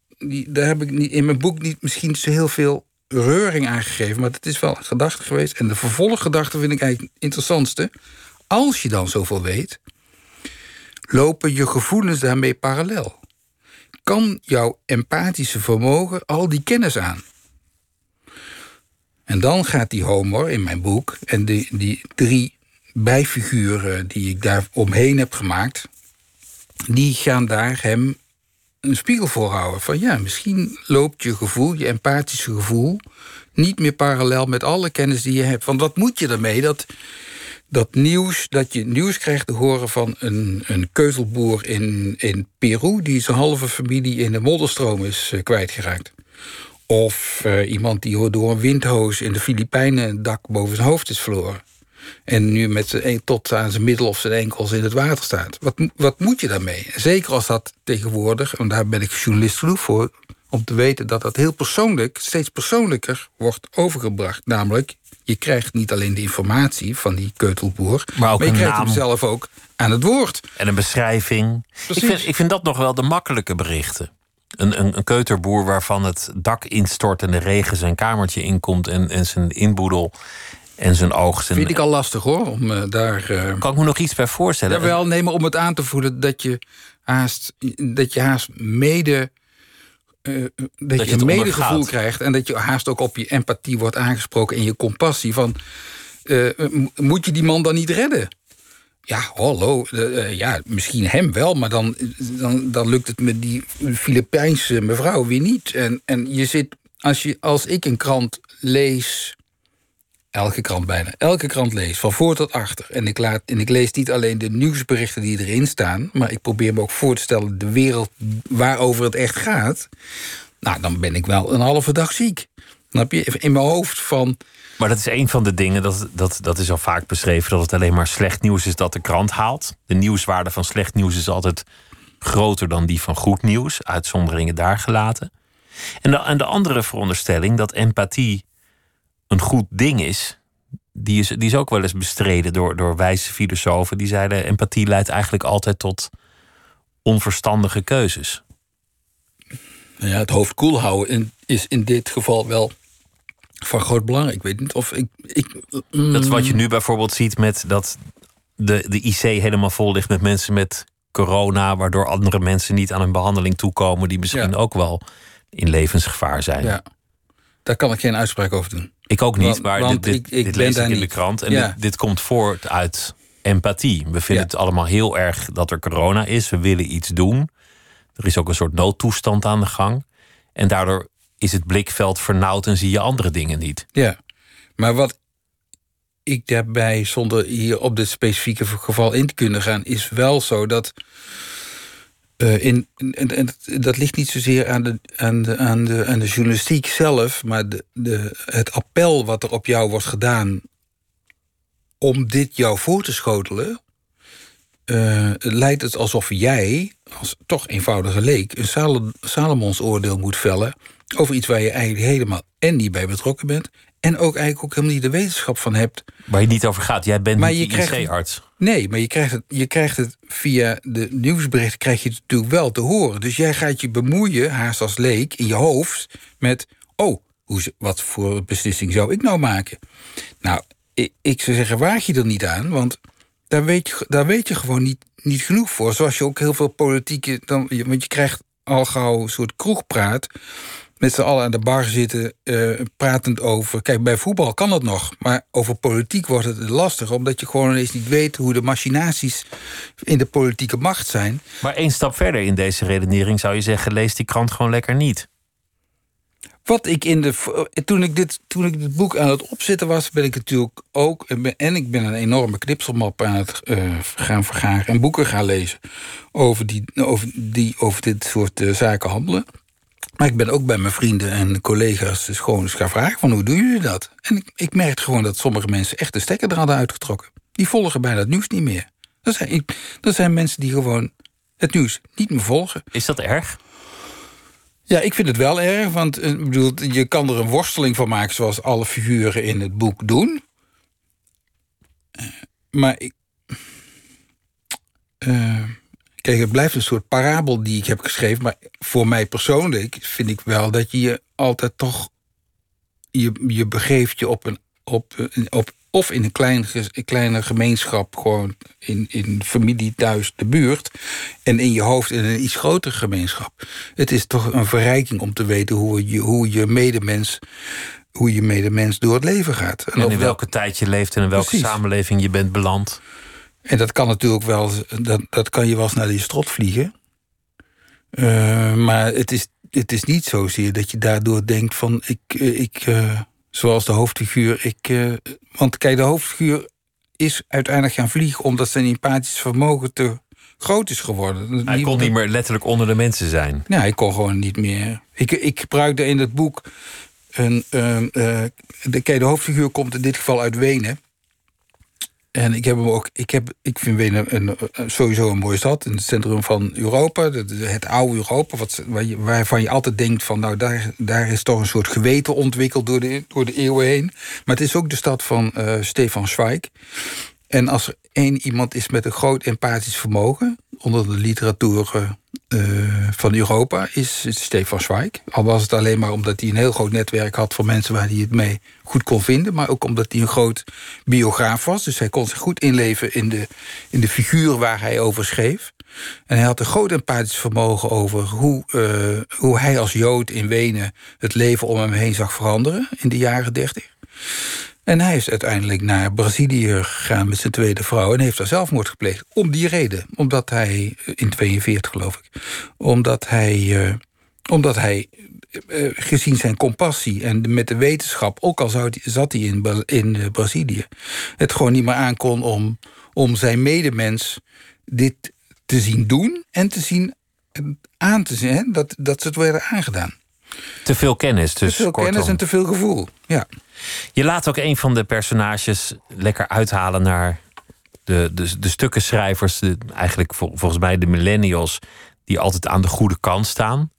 [0.47, 4.21] daar heb ik niet, in mijn boek niet misschien zo heel veel reuring aan gegeven.
[4.21, 5.59] Maar het is wel een gedachte geweest.
[5.59, 7.91] En de vervolggedachte vind ik eigenlijk het interessantste.
[8.47, 9.79] Als je dan zoveel weet,
[11.01, 13.19] lopen je gevoelens daarmee parallel.
[14.03, 17.23] Kan jouw empathische vermogen al die kennis aan?
[19.23, 22.57] En dan gaat die homo in mijn boek en die, die drie
[22.93, 25.87] bijfiguren die ik daar omheen heb gemaakt,
[26.87, 28.17] die gaan daar hem
[28.81, 29.81] een spiegel voorhouden.
[29.81, 32.99] Van ja, misschien loopt je gevoel, je empathische gevoel,
[33.53, 35.65] niet meer parallel met alle kennis die je hebt.
[35.65, 36.61] Want wat moet je ermee?
[36.61, 36.85] Dat,
[37.67, 43.01] dat nieuws, dat je nieuws krijgt te horen van een, een keuzelboer in, in Peru,
[43.01, 46.11] die zijn halve familie in de modderstroom is uh, kwijtgeraakt.
[46.85, 51.09] Of uh, iemand die door een windhoos in de Filipijnen een dak boven zijn hoofd
[51.09, 51.70] is verloren.
[52.23, 55.57] En nu met zijn, tot aan zijn middel of zijn enkels in het water staat.
[55.61, 56.87] Wat, wat moet je daarmee?
[56.95, 60.11] Zeker als dat tegenwoordig, en daar ben ik journalist genoeg voor,
[60.49, 64.41] om te weten dat dat heel persoonlijk, steeds persoonlijker wordt overgebracht.
[64.45, 68.73] Namelijk, je krijgt niet alleen de informatie van die keutelboer, maar, ook maar je krijgt
[68.73, 68.85] naam.
[68.85, 70.39] hem zelf ook aan het woord.
[70.57, 71.65] En een beschrijving.
[71.87, 74.11] Ik vind, ik vind dat nog wel de makkelijke berichten.
[74.55, 79.09] Een, een, een, keuterboer waarvan het dak instort en de regen zijn kamertje inkomt en,
[79.09, 80.11] en zijn inboedel
[80.81, 81.47] en zijn oogst.
[81.47, 83.29] Vind ik al lastig hoor, om eh, daar...
[83.29, 84.79] eh, kan ik me nog iets bij voorstellen?
[84.79, 86.59] Jawel, nee, maar om het aan te voelen dat je
[87.01, 89.31] haast, dat je haast mede.
[90.21, 90.33] eh,
[90.77, 94.57] dat, je een medegevoel krijgt en dat je haast ook op je empathie wordt aangesproken
[94.57, 95.55] en je compassie van
[96.95, 98.27] moet je die man dan niet redden?
[99.01, 99.85] Ja, hallo,
[100.29, 105.39] ja, misschien hem wel, maar dan, dan, dan lukt het met die Filipijnse mevrouw weer
[105.39, 105.75] niet.
[105.75, 109.35] En, en je zit, als, je, als ik een krant lees,
[110.31, 112.85] elke krant bijna, elke krant lees, van voor tot achter.
[112.89, 116.41] En ik, laat, en ik lees niet alleen de nieuwsberichten die erin staan, maar ik
[116.41, 118.09] probeer me ook voor te stellen de wereld
[118.49, 119.89] waarover het echt gaat.
[120.59, 122.47] Nou, dan ben ik wel een halve dag ziek.
[122.89, 123.23] Snap je?
[123.23, 124.37] In mijn hoofd van.
[124.77, 127.61] Maar dat is een van de dingen, dat, dat, dat is al vaak beschreven, dat
[127.61, 129.75] het alleen maar slecht nieuws is dat de krant haalt.
[129.85, 131.63] De nieuwswaarde van slecht nieuws is altijd
[132.19, 135.31] groter dan die van goed nieuws, uitzonderingen daar gelaten.
[136.01, 138.43] En de, en de andere veronderstelling dat empathie
[139.31, 140.39] een goed ding is,
[140.93, 143.97] die is, die is ook wel eens bestreden door, door wijze filosofen.
[143.97, 146.09] Die zeiden: empathie leidt eigenlijk altijd tot
[147.01, 148.43] onverstandige keuzes.
[149.97, 152.71] Nou ja, het hoofd koel houden in- is in dit geval wel
[153.65, 154.31] van groot belang.
[154.31, 155.07] Ik weet niet of ik.
[155.21, 155.55] ik
[155.91, 157.97] mm, Dat is wat je nu bijvoorbeeld ziet met dat
[158.55, 163.01] de, de IC helemaal vol ligt met mensen met corona, waardoor andere mensen niet aan
[163.01, 164.55] een behandeling toekomen die misschien Ja.
[164.57, 165.01] ook wel
[165.49, 166.63] in levensgevaar zijn.
[166.63, 166.83] Ja,
[167.63, 168.91] daar kan ik geen uitspraak over doen.
[169.11, 171.07] Ik ook niet, Want- maar want dit, dit, ik- ik dit lees ik in de
[171.07, 171.41] krant.
[171.41, 171.67] En Ja.
[171.67, 174.05] dit, dit komt voort uit empathie.
[174.11, 174.51] We vinden Ja.
[174.51, 176.49] het allemaal heel erg dat er corona is.
[176.49, 177.49] We willen iets doen.
[178.15, 180.05] Er is ook een soort noodtoestand aan de gang.
[180.53, 183.85] En daardoor is het blikveld vernauwd en zie je andere dingen niet.
[183.91, 184.17] Ja,
[184.75, 185.19] maar wat
[186.23, 190.65] ik daarbij, zonder hier op dit specifieke geval in te kunnen gaan, is wel zo
[190.65, 190.93] dat.
[192.41, 193.47] Eh, in, en,
[193.79, 197.69] dat- ligt niet zozeer aan de, aan de, aan de, aan de journalistiek zelf, maar
[197.69, 200.61] de, de, het appel wat er op jou wordt gedaan
[201.97, 203.81] om dit jou voor te schotelen,
[204.85, 210.73] eh, lijkt het alsof jij, als toch eenvoudige leek, een Salo- Salomons oordeel moet vellen
[211.17, 213.69] over iets waar je eigenlijk helemaal en niet bij betrokken bent,
[214.01, 216.03] en ook eigenlijk ook helemaal niet de wetenschap van hebt.
[216.25, 217.05] Waar je niet over gaat.
[217.05, 218.41] Jij bent Maar niet IC-arts.
[218.57, 222.51] Nee, maar je krijgt, het, je krijgt het via de nieuwsberichten krijg je het natuurlijk
[222.51, 223.21] wel te horen.
[223.21, 226.67] Dus jij gaat je bemoeien, haast als leek, in je hoofd met...
[226.95, 229.79] oh, hoe, wat voor beslissing zou ik nou maken?
[230.39, 230.61] Nou,
[230.93, 232.99] ik, ik zou zeggen, waag je er niet aan, want
[233.47, 235.93] daar weet je, daar weet je gewoon niet, niet genoeg voor.
[235.93, 237.41] Zoals je ook heel veel politieke...
[237.45, 240.27] Dan, want je krijgt al gauw een soort kroegpraat...
[241.01, 243.81] met z'n allen aan de bar zitten, eh, pratend over...
[243.81, 247.11] Kijk, bij voetbal kan dat nog, maar over politiek wordt het lastig...
[247.11, 249.45] omdat je gewoon ineens niet weet hoe de machinaties
[250.03, 251.41] in de politieke macht zijn.
[251.61, 254.95] Maar één stap verder in deze redenering zou je zeggen: lees die krant gewoon lekker
[254.95, 255.29] niet.
[256.63, 257.33] Wat ik in de.
[257.85, 261.25] Toen ik dit, toen ik dit boek aan het opzetten was, ben ik natuurlijk ook.
[261.57, 265.79] En ik ben een enorme knipselmap aan het eh, gaan vergaren en boeken gaan lezen
[266.31, 269.45] over, die, over, die, over dit soort eh, zaken handelen.
[270.15, 273.31] Maar ik ben ook bij mijn vrienden en collega's dus gewoon eens gaan vragen: van
[273.31, 274.11] hoe doen jullie dat?
[274.21, 277.29] En ik, ik merkte gewoon dat sommige mensen echt de stekker er hadden uitgetrokken.
[277.51, 278.89] Die volgen bijna het nieuws niet meer.
[279.21, 279.65] Dat zijn,
[279.99, 281.11] dat zijn mensen die gewoon
[281.57, 282.83] het nieuws niet meer volgen.
[282.91, 283.59] Is dat erg?
[284.83, 287.95] Ja, ik vind het wel erg, want eh, ik bedoel, je kan er een worsteling
[287.95, 288.35] van maken...
[288.35, 290.43] zoals alle figuren in het boek doen.
[292.11, 292.25] Eh,
[292.69, 293.13] maar ik...
[295.17, 295.63] eh,
[296.21, 298.43] kijk, het blijft een soort parabel die ik heb geschreven...
[298.43, 302.09] maar voor mij persoonlijk vind ik wel dat je je altijd toch...
[303.11, 304.57] je, je begeeft je op een...
[304.83, 310.45] Op, op, of in een, klein, een kleine gemeenschap, gewoon in, in familie thuis, de
[310.45, 310.91] buurt.
[311.43, 313.67] En in je hoofd in een iets grotere gemeenschap.
[313.95, 317.39] Het is toch een verrijking om te weten hoe je, hoe je medemens.
[318.11, 319.85] Hoe je medemens door het leven gaat.
[319.85, 321.67] En in wel- welke tijd je leeft en in welke Precies.
[321.67, 323.01] samenleving je bent beland.
[323.61, 324.71] En dat kan natuurlijk wel,
[325.01, 326.93] dat, dat kan je wel eens naar je strot vliegen.
[328.11, 332.59] Eh, maar het is, het is niet zozeer dat je daardoor denkt van ik, eh,
[332.59, 335.19] ik eh, zoals de hoofdfiguur, ik.
[335.51, 336.69] want kijk, de hoofdfiguur
[337.15, 340.19] is uiteindelijk gaan vliegen omdat zijn empathisch vermogen te
[340.57, 341.67] groot is geworden.
[341.67, 343.63] Hij kon niet meer letterlijk onder de mensen zijn.
[343.67, 345.01] Ja, ik kon gewoon niet meer.
[345.13, 346.61] Ik, ik gebruikte in het boek
[347.31, 347.63] een.
[347.69, 350.99] de, kijk, de hoofdfiguur komt in dit geval uit Wenen.
[352.31, 353.09] En ik heb hem ook.
[353.13, 355.85] Ik, heb, ik vind Wenen een, sowieso een mooie stad.
[355.85, 357.31] In het centrum van Europa.
[357.31, 358.57] Het, oude Europa.
[358.57, 358.83] Wat,
[359.17, 360.39] waarvan je altijd denkt van.
[360.39, 364.11] Nou, daar, daar is toch een soort geweten ontwikkeld door de, door de eeuwen heen.
[364.45, 366.59] Maar het is ook de stad van eh, Stefan Zweig.
[367.47, 370.57] En als er één iemand is met een groot empathisch vermogen.
[370.77, 372.17] onder de literatuur.
[372.47, 375.09] Eh, eh, van Europa is Stefan Zweig.
[375.31, 378.07] Al was het alleen maar omdat hij een heel groot netwerk had van mensen waar
[378.07, 379.53] hij het mee goed kon vinden.
[379.53, 380.63] Maar ook omdat hij een groot
[381.03, 381.83] biograaf was.
[381.83, 383.47] Dus hij kon zich goed inleven in de,
[383.89, 385.71] in de figuur waar hij over schreef.
[386.25, 390.47] En hij had een groot empathisch vermogen over hoe, uh, hoe hij als Jood in
[390.47, 393.89] Wenen het leven om hem heen zag veranderen in de jaren dertig.
[394.91, 398.13] En hij is uiteindelijk naar Brazilië gegaan met zijn tweede vrouw...
[398.13, 399.25] en heeft daar zelfmoord gepleegd.
[399.33, 400.05] Om die reden.
[400.15, 402.41] Omdat hij, in 42 geloof ik...
[402.77, 403.93] omdat hij, uh,
[404.49, 405.07] omdat hij
[405.67, 408.37] uh, gezien zijn compassie en met de wetenschap...
[408.41, 408.69] ook al
[409.03, 410.85] zat hij in, in Brazilië...
[411.35, 412.79] het gewoon niet meer aankon om,
[413.13, 414.39] om zijn medemens
[414.85, 415.31] dit
[415.65, 416.43] te zien doen...
[416.51, 417.13] en te zien
[417.97, 420.13] aan te zien, hè, dat, dat ze het werden aangedaan.
[420.83, 421.75] Te veel kennis dus.
[421.75, 422.11] Te veel kortom.
[422.11, 423.47] kennis en te veel gevoel, ja.
[424.11, 427.39] Je laat ook een van de personages lekker uithalen naar
[428.03, 431.79] de, de, de stukkenschrijvers, de, eigenlijk volgens mij de millennials,
[432.23, 433.91] die altijd aan de goede kant staan.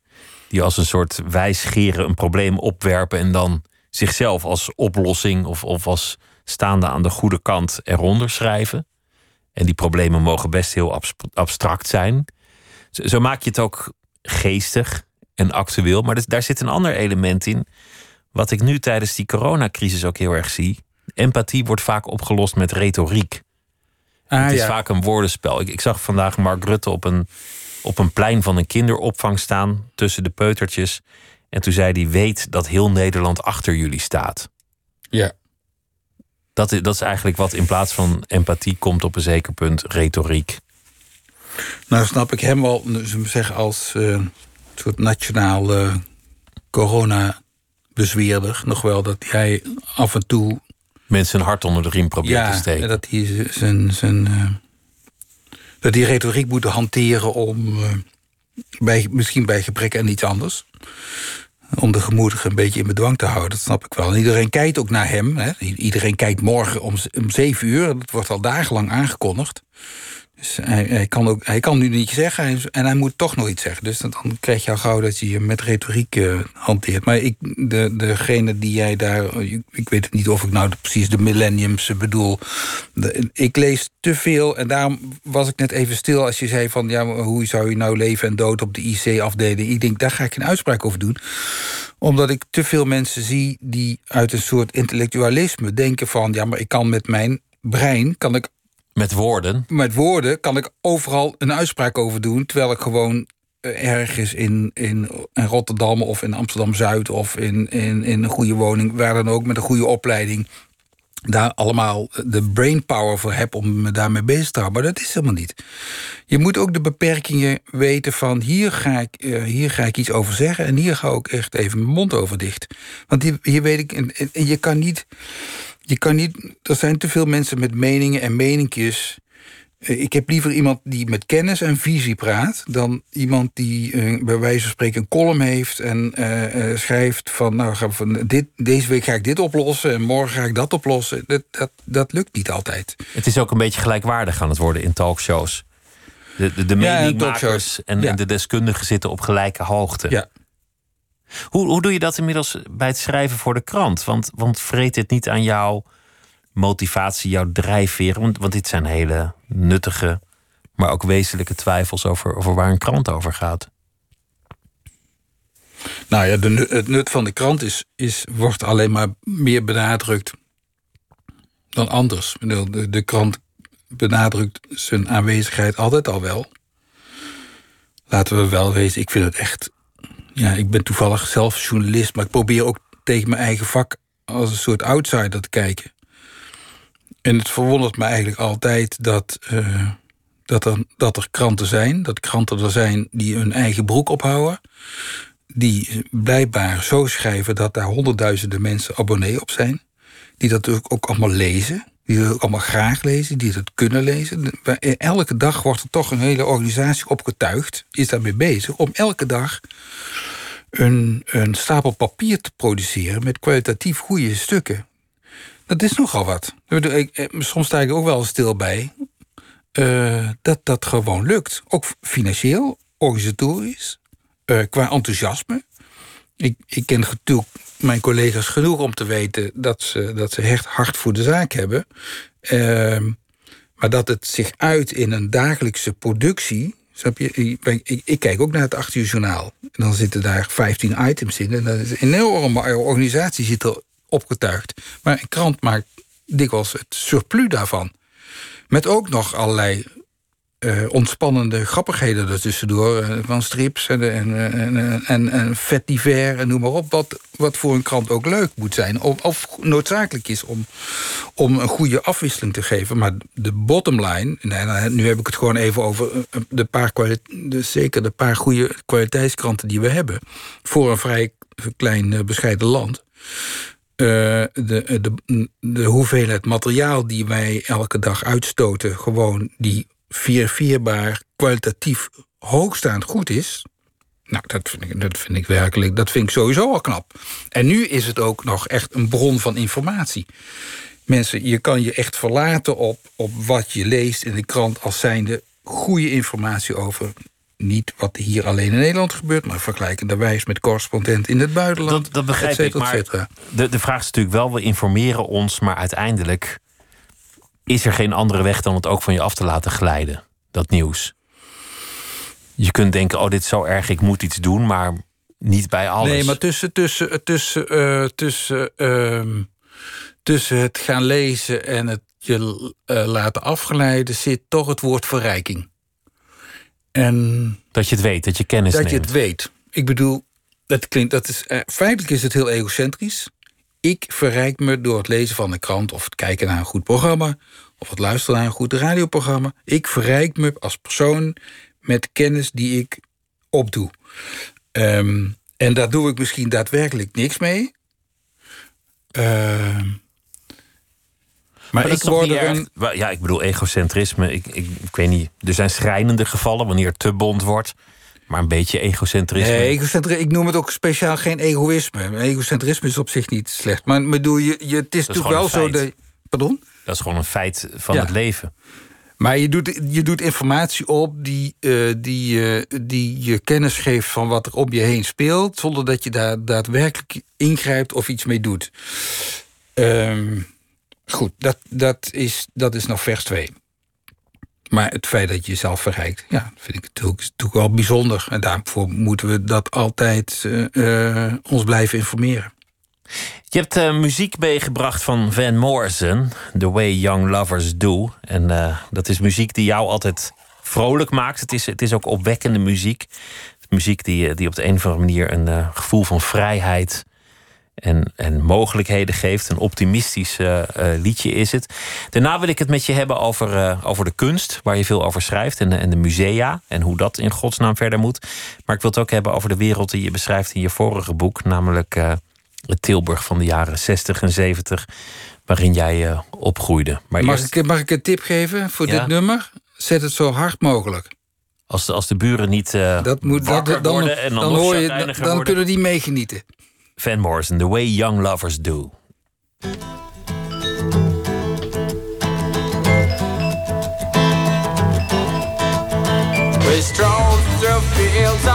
[0.49, 5.87] Die als een soort wijsgeren een probleem opwerpen en dan zichzelf als oplossing of, of
[5.87, 8.87] als staande aan de goede kant eronder schrijven.
[9.53, 11.01] En die problemen mogen best heel
[11.33, 12.25] abstract zijn.
[12.90, 13.92] Zo, zo maak je het ook
[14.23, 16.03] geestig en actueel.
[16.03, 17.66] Maar daar zit een ander element in
[18.33, 20.79] wat ik nu tijdens die coronacrisis ook heel erg zie.
[21.14, 23.42] Empathie wordt vaak opgelost met retoriek.
[24.29, 24.66] Ah, het is ja.
[24.66, 25.61] vaak een woordenspel.
[25.61, 27.29] Ik, ik zag vandaag Mark Rutte op een,
[27.83, 31.01] op een plein van een kinderopvang staan tussen de peutertjes.
[31.49, 34.49] En toen zei hij: Weet dat heel Nederland achter jullie staat.
[35.01, 35.33] Ja.
[36.53, 39.83] Dat is, dat is eigenlijk wat in plaats van empathie komt op een zeker punt
[39.92, 40.59] retoriek.
[41.88, 42.85] Nou snap ik hem wel,
[43.25, 44.21] zeggen, als uh,
[44.75, 45.95] soort nationaal uh,
[47.94, 48.62] corona-bezweerder.
[48.64, 49.62] Nog wel dat hij
[49.94, 50.61] af en toe...
[51.07, 52.88] Mensen een hart onder de riem probeert ja, te steken.
[52.88, 53.92] dat hij zijn...
[53.92, 54.50] zijn uh,
[55.81, 57.78] dat die retoriek moet hanteren om...
[58.78, 60.64] bij, misschien bij gebrek aan iets anders
[61.74, 63.50] om de gemoedigen een beetje in bedwang te houden.
[63.50, 64.12] Dat snap ik wel.
[64.12, 65.37] En iedereen kijkt ook naar hem.
[65.37, 65.52] Hè.
[65.59, 67.87] Iedereen kijkt morgen om, om zeven uur.
[67.87, 69.62] Dat wordt al dagenlang aangekondigd.
[70.42, 73.62] Dus hij, kan ook, hij kan nu niet zeggen en hij moet toch nog iets
[73.62, 73.85] zeggen.
[73.85, 77.05] Dus dan krijg je al gauw dat je je met retoriek uh, hanteert.
[77.05, 79.42] Maar ik, de, degene die jij daar...
[79.70, 82.38] Ik weet niet of ik nou precies de millenniums bedoel.
[83.33, 86.24] Ik lees te veel en daarom was ik net even stil...
[86.24, 89.68] als je zei van ja, hoe zou je nou leven en dood op de IC-afdeling.
[89.68, 91.16] Ik denk, daar ga ik geen uitspraak over doen
[91.98, 96.33] omdat ik te veel mensen zie die uit een soort intellectualisme denken van...
[96.33, 98.48] ja, maar ik kan met mijn brein kan ik
[98.94, 99.64] met woorden?
[99.68, 102.46] Met woorden kan ik overal een uitspraak over doen...
[102.46, 103.26] terwijl ik gewoon
[103.61, 107.11] ergens in, in, in Rotterdam of in Amsterdam-Zuid...
[107.11, 110.48] of in, in, in een goede woning, waar dan ook, met een goede opleiding...
[111.22, 114.83] daar allemaal de brainpower voor heb om me daarmee bezig te houden.
[114.83, 115.55] Maar dat is helemaal niet.
[116.26, 118.40] Je moet ook de beperkingen weten van...
[118.40, 121.55] hier ga ik, uh, hier ga ik iets over zeggen en hier ga ik echt
[121.55, 122.66] even mijn mond over dicht.
[123.07, 123.92] Want hier, hier weet ik...
[123.92, 125.07] En je kan niet...
[125.85, 129.18] Je kan niet, er zijn te veel mensen met meningen en meninkjes.
[129.79, 132.64] Ik heb liever iemand die met kennis en visie praat...
[132.66, 135.81] dan iemand die uh, bij wijze van spreken een column heeft...
[135.81, 139.92] en uh, uh, schrijft van, nou, van dit, deze week ga ik dit oplossen...
[139.92, 141.25] en morgen ga ik dat oplossen.
[141.27, 142.97] Dat, dat, dat lukt niet altijd.
[143.12, 145.64] Het is ook een beetje gelijkwaardig aan het worden in talkshows.
[146.37, 148.11] De, de, de meningmakers en, ja.
[148.11, 150.11] en de deskundigen zitten op gelijke hoogte.
[150.11, 150.29] Ja.
[151.49, 154.05] Hoe, hoe doe je dat inmiddels bij het schrijven voor de krant?
[154.05, 155.85] Want, want vreet dit niet aan jouw
[156.53, 158.21] motivatie, jouw drijfveer?
[158.21, 160.21] Want, want dit zijn hele nuttige,
[160.75, 163.71] maar ook wezenlijke twijfels over, over waar een krant over gaat.
[166.09, 170.33] Nou ja, de, het nut van de krant is, is, wordt alleen maar meer benadrukt
[171.68, 172.37] dan anders.
[172.40, 173.38] De, de krant
[173.88, 176.47] benadrukt zijn aanwezigheid altijd al wel.
[178.05, 179.71] Laten we wel wezen, ik vind het echt
[180.35, 184.51] ja, ik ben toevallig zelf journalist, maar ik probeer ook tegen mijn eigen vak als
[184.51, 185.92] een soort outsider te kijken.
[187.21, 189.90] En het verwondert me eigenlijk altijd dat, uh,
[190.45, 194.61] dat, er, dat er kranten zijn, dat kranten er zijn die hun eigen broek ophouden,
[195.47, 199.83] die blijkbaar zo schrijven dat daar honderdduizenden mensen abonnee op zijn,
[200.37, 204.50] die dat ook, ook allemaal lezen, die ook allemaal graag lezen, die dat kunnen lezen.
[204.98, 209.60] Elke dag wordt er toch een hele organisatie opgetuigd, is daarmee bezig, om elke dag
[210.70, 214.86] een, een stapel papier te produceren met kwalitatief goede stukken.
[215.66, 216.54] Dat is nogal wat.
[217.38, 218.92] Soms sta ik er ook wel stil bij
[219.72, 221.62] uh, dat dat gewoon lukt.
[221.68, 224.00] Ook financieel, organisatorisch,
[224.46, 225.64] uh, qua enthousiasme.
[226.36, 227.48] Ik, ik ken natuurlijk
[227.83, 231.53] mijn collega's genoeg om te weten dat ze, dat ze echt hard voor de zaak
[231.53, 231.87] hebben.
[232.40, 232.99] Uh,
[233.75, 237.31] maar dat het zich uit in een dagelijkse productie Snap je?
[237.31, 239.53] Ik, ik, ik kijk ook naar het 8 uur journaal.
[239.61, 241.53] En dan zitten daar 15 items in.
[241.53, 244.81] En dat is een enorme organisatie zit er opgetuigd.
[245.03, 245.87] Maar een krant maakt
[246.27, 247.92] dikwijls het surplus daarvan.
[248.68, 249.85] Met ook nog allerlei
[250.64, 253.03] uh, ontspannende grappigheden ertussendoor.
[253.03, 256.90] Uh, van strips en, en, en, en, en vet diver en noem maar op.
[256.90, 259.01] Wat, wat voor een krant ook leuk moet zijn.
[259.01, 260.66] Of, of noodzakelijk is om,
[261.35, 262.98] om een goede afwisseling te geven.
[262.98, 266.90] Maar de bottom line, nou, nu heb ik het gewoon even over eh, de paar
[266.92, 270.18] de, zeker de paar goede kwaliteitskranten die we hebben.
[270.62, 271.33] Voor een vrij
[271.77, 273.05] klein bescheiden land.
[273.96, 275.12] de, de,
[275.61, 283.64] de hoeveelheid materiaal die wij elke dag uitstoten, gewoon die verifieerbaar, kwalitatief hoogstaand goed is.
[284.25, 287.12] Nou, dat vind, ik, dat vind ik werkelijk, dat vind ik sowieso al knap.
[287.48, 290.27] En nu is het ook nog echt een bron van informatie.
[291.05, 295.01] Mensen, je kan je echt verlaten op, op wat je leest in de krant als
[295.01, 297.12] zijnde goede informatie over
[297.57, 302.05] niet wat hier alleen in Nederland gebeurt, maar vergelijkenderwijs met correspondenten in het buitenland.
[302.05, 303.03] Dat, dat begrijp ik, maar
[303.48, 306.59] de, de vraag is natuurlijk wel, we informeren ons, maar uiteindelijk
[307.64, 310.70] is er geen andere weg dan het ook van je af te laten glijden, dat
[310.70, 311.14] nieuws.
[312.55, 315.05] Je kunt denken, oh, dit is zo erg, ik moet iets doen, maar
[315.38, 316.11] niet bij alles.
[316.11, 319.44] Nee, maar tussen, tussen, tussen, uh, tussen, uh,
[320.22, 325.70] tussen het gaan lezen en het je uh, laten afgeleiden zit toch het woord verrijking.
[326.92, 328.94] En dat je het weet, dat je kennis dat neemt.
[328.94, 329.51] Dat je het weet.
[329.70, 330.25] Ik bedoel,
[330.66, 333.29] dat klinkt, dat is, feitelijk is het heel egocentrisch.
[333.83, 336.85] Ik verrijk me door het lezen van een krant of het kijken naar een goed
[336.85, 337.37] programma
[337.79, 339.53] of het luisteren naar een goed radioprogramma.
[339.64, 341.37] Ik verrijk me als persoon
[341.81, 343.01] met kennis die ik
[343.51, 343.90] opdoe.
[344.73, 347.75] Um, en daar doe ik misschien daadwerkelijk niks mee.
[349.18, 350.01] Uh, maar,
[351.71, 352.68] maar ik word er een...
[352.95, 354.33] Ja, ik bedoel, egocentrisme.
[354.33, 355.31] Ik, ik, ik weet niet.
[355.38, 357.75] Er zijn schrijnende gevallen wanneer het te bond wordt.
[358.33, 359.53] Maar een beetje egocentrisme.
[359.53, 362.18] Nee, egocentrisme, ik noem het ook speciaal geen egoïsme.
[362.18, 363.85] Egocentrisme is op zich niet slecht.
[363.85, 365.71] Maar bedoel, je, je, het is, natuurlijk wel zo...
[365.71, 365.95] De,
[366.29, 366.62] pardon?
[366.85, 368.55] Dat is gewoon een feit van het leven.
[369.16, 374.09] Maar je doet, je doet informatie op die, uh, die, uh, die je kennis geeft
[374.09, 378.25] van wat er om je heen speelt, zonder dat je daar daadwerkelijk ingrijpt of iets
[378.25, 378.71] mee doet.
[379.75, 380.47] Um,
[381.07, 383.51] goed, dat, dat, is, dat is nog vers 2.
[384.72, 388.26] Maar het feit dat je jezelf verrijkt, ja, vind ik natuurlijk, natuurlijk wel bijzonder.
[388.30, 392.52] En daarvoor moeten we dat altijd uh, ons blijven informeren.
[393.48, 398.14] Je hebt uh, muziek meegebracht van Van Morrison, The Way Young Lovers Do.
[398.20, 401.40] En dat is muziek die jou altijd vrolijk maakt.
[401.40, 403.06] Het is, het is ook opwekkende muziek.
[403.68, 407.04] Muziek die, die op de een of andere manier een gevoel van vrijheid
[407.74, 409.48] en, en mogelijkheden geeft.
[409.48, 410.38] Een optimistisch
[410.96, 411.74] liedje is het.
[412.11, 415.22] Daarna wil ik het met je hebben over, over de kunst, waar je veel over
[415.22, 415.61] schrijft.
[415.61, 418.26] En, en de musea en hoe dat in godsnaam verder moet.
[418.64, 421.14] Maar ik wil het ook hebben over de wereld die je beschrijft in je vorige
[421.14, 421.94] boek, namelijk
[422.66, 424.88] het Tilburg van de jaren 60 en 70,
[425.44, 427.00] waarin jij opgroeide.
[427.08, 429.50] Maar mag, ik, mag ik een tip geven voor dit nummer?
[429.76, 431.08] Zet het zo hard mogelijk.
[431.66, 434.76] Als de, als de buren niet dat moet, dat, dan, worden en dan, dan, hoor
[434.76, 436.42] je, dan, dan kunnen die meegenieten.
[436.98, 438.90] Van Morrison, The Way Young Lovers Do.
[439.62, 439.70] We
[446.81, 448.46] strolled through fields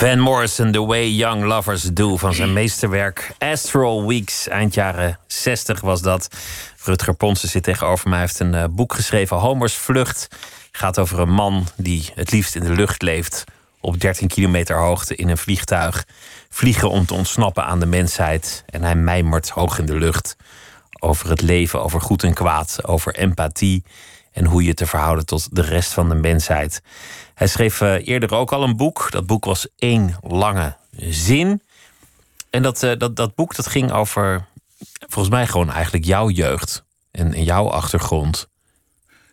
[0.00, 4.48] Van Morrison, The Way Young Lovers Do van zijn meesterwerk Astral Weeks.
[4.48, 6.28] Eind jaren 60 was dat.
[6.84, 8.18] Rutger Ponsen zit tegenover mij.
[8.18, 10.28] Heeft een uh, boek geschreven, Homers Vlucht.
[10.72, 13.44] Gaat over een man die het liefst in de lucht leeft.
[13.80, 16.06] Op 13 kilometer hoogte in een vliegtuig.
[16.48, 18.64] Vliegen om te ontsnappen aan de mensheid.
[18.66, 20.36] En hij mijmert hoog in de lucht.
[21.00, 22.78] Over het leven, over goed en kwaad.
[22.84, 23.84] Over empathie.
[24.32, 26.82] En hoe je te verhouden tot de rest van de mensheid.
[27.40, 29.10] Hij schreef uh, eerder ook al een boek.
[29.10, 30.76] Dat boek was één lange
[31.08, 31.62] zin.
[32.50, 34.46] En dat, uh, dat, dat boek dat ging over,
[34.98, 36.84] volgens mij gewoon eigenlijk jouw jeugd.
[37.10, 38.48] En, en jouw achtergrond.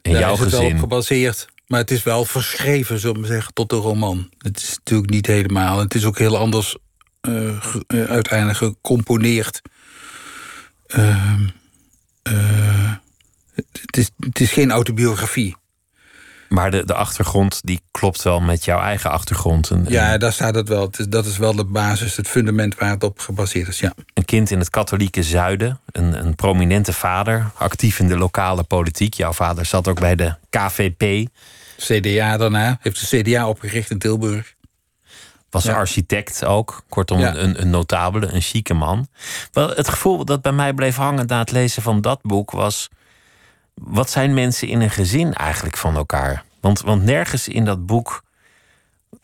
[0.02, 0.74] En Daar jouw is het gezin.
[0.74, 1.48] op gebaseerd.
[1.65, 4.30] Maar het is wel verschreven, zullen we zeggen, tot een roman.
[4.38, 5.80] Het is natuurlijk niet helemaal.
[5.80, 6.78] Het is ook heel anders
[7.22, 9.62] uh, uh, uiteindelijk gecomponeerd.
[10.88, 11.48] Ehm,
[12.24, 12.93] uh,
[13.54, 15.56] het, is, het is geen autobiografie.
[16.49, 19.69] Maar de, de achtergrond die klopt wel met jouw eigen achtergrond.
[19.69, 20.91] Een, ja, daar staat het wel.
[21.10, 23.79] Dat is wel de basis, het fundament waar het op gebaseerd is.
[23.79, 23.93] Ja.
[24.13, 29.13] Een kind in het katholieke zuiden, een, een prominente vader, actief in de lokale politiek.
[29.13, 31.29] Jouw vader zat ook bij de KVP.
[31.77, 34.55] CDA daarna, heeft de CDA opgericht in Tilburg.
[35.49, 35.73] Was ja.
[35.73, 36.83] architect ook.
[36.89, 37.36] Kortom, ja.
[37.36, 39.07] een, een notabele, een chique man.
[39.51, 42.89] Wel, het gevoel dat bij mij bleef hangen na het lezen van dat boek was.
[43.82, 46.44] Wat zijn mensen in een gezin eigenlijk van elkaar?
[46.60, 48.24] Want, want nergens in dat boek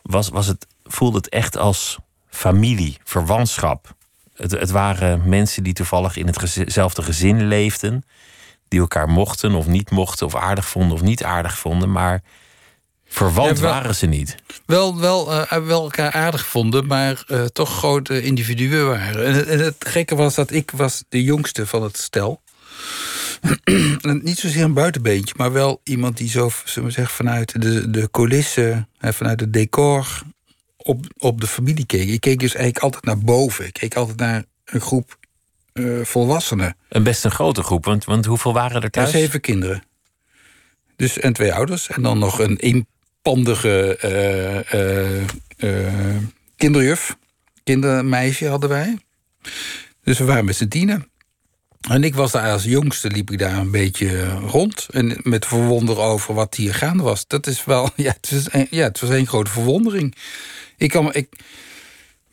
[0.02, 3.94] was, was het, voelde het echt als familie, verwantschap.
[4.34, 8.04] Het, het waren mensen die toevallig in hetzelfde gezin leefden.
[8.68, 11.92] Die elkaar mochten of niet mochten, of aardig vonden of niet aardig vonden.
[11.92, 12.22] Maar
[13.06, 14.36] verwant ja, wel, waren ze niet.
[14.66, 19.46] Wel, wel, uh, wel elkaar aardig vonden, maar uh, toch grote individuen waren.
[19.46, 22.42] En het gekke was dat ik was de jongste van het stel.
[24.22, 28.10] niet zozeer een buitenbeentje, maar wel iemand die zo, zullen we zeggen, vanuit de, de
[28.10, 30.22] coulissen, vanuit het decor
[30.76, 32.08] op, op de familie keek.
[32.08, 33.66] Ik keek dus eigenlijk altijd naar boven.
[33.66, 35.18] Ik keek altijd naar een groep
[35.72, 36.76] uh, volwassenen.
[36.88, 39.10] Een best een grote groep, want, want hoeveel waren er thuis?
[39.10, 39.82] Ja, zeven kinderen.
[40.96, 41.88] Dus, en twee ouders.
[41.88, 43.98] En dan nog een eenpandige
[45.60, 46.16] uh, uh,
[46.56, 47.16] kinderjuf.
[47.64, 48.98] Kindermeisje hadden wij.
[50.02, 51.08] Dus we waren met z'n tienen.
[51.88, 54.86] En ik was daar als jongste, liep ik daar een beetje rond.
[54.90, 57.26] En met verwonder over wat hier gaande was.
[57.26, 60.14] Dat is wel, ja, het was ja, een grote verwondering.
[60.76, 61.28] Ik kan, ik,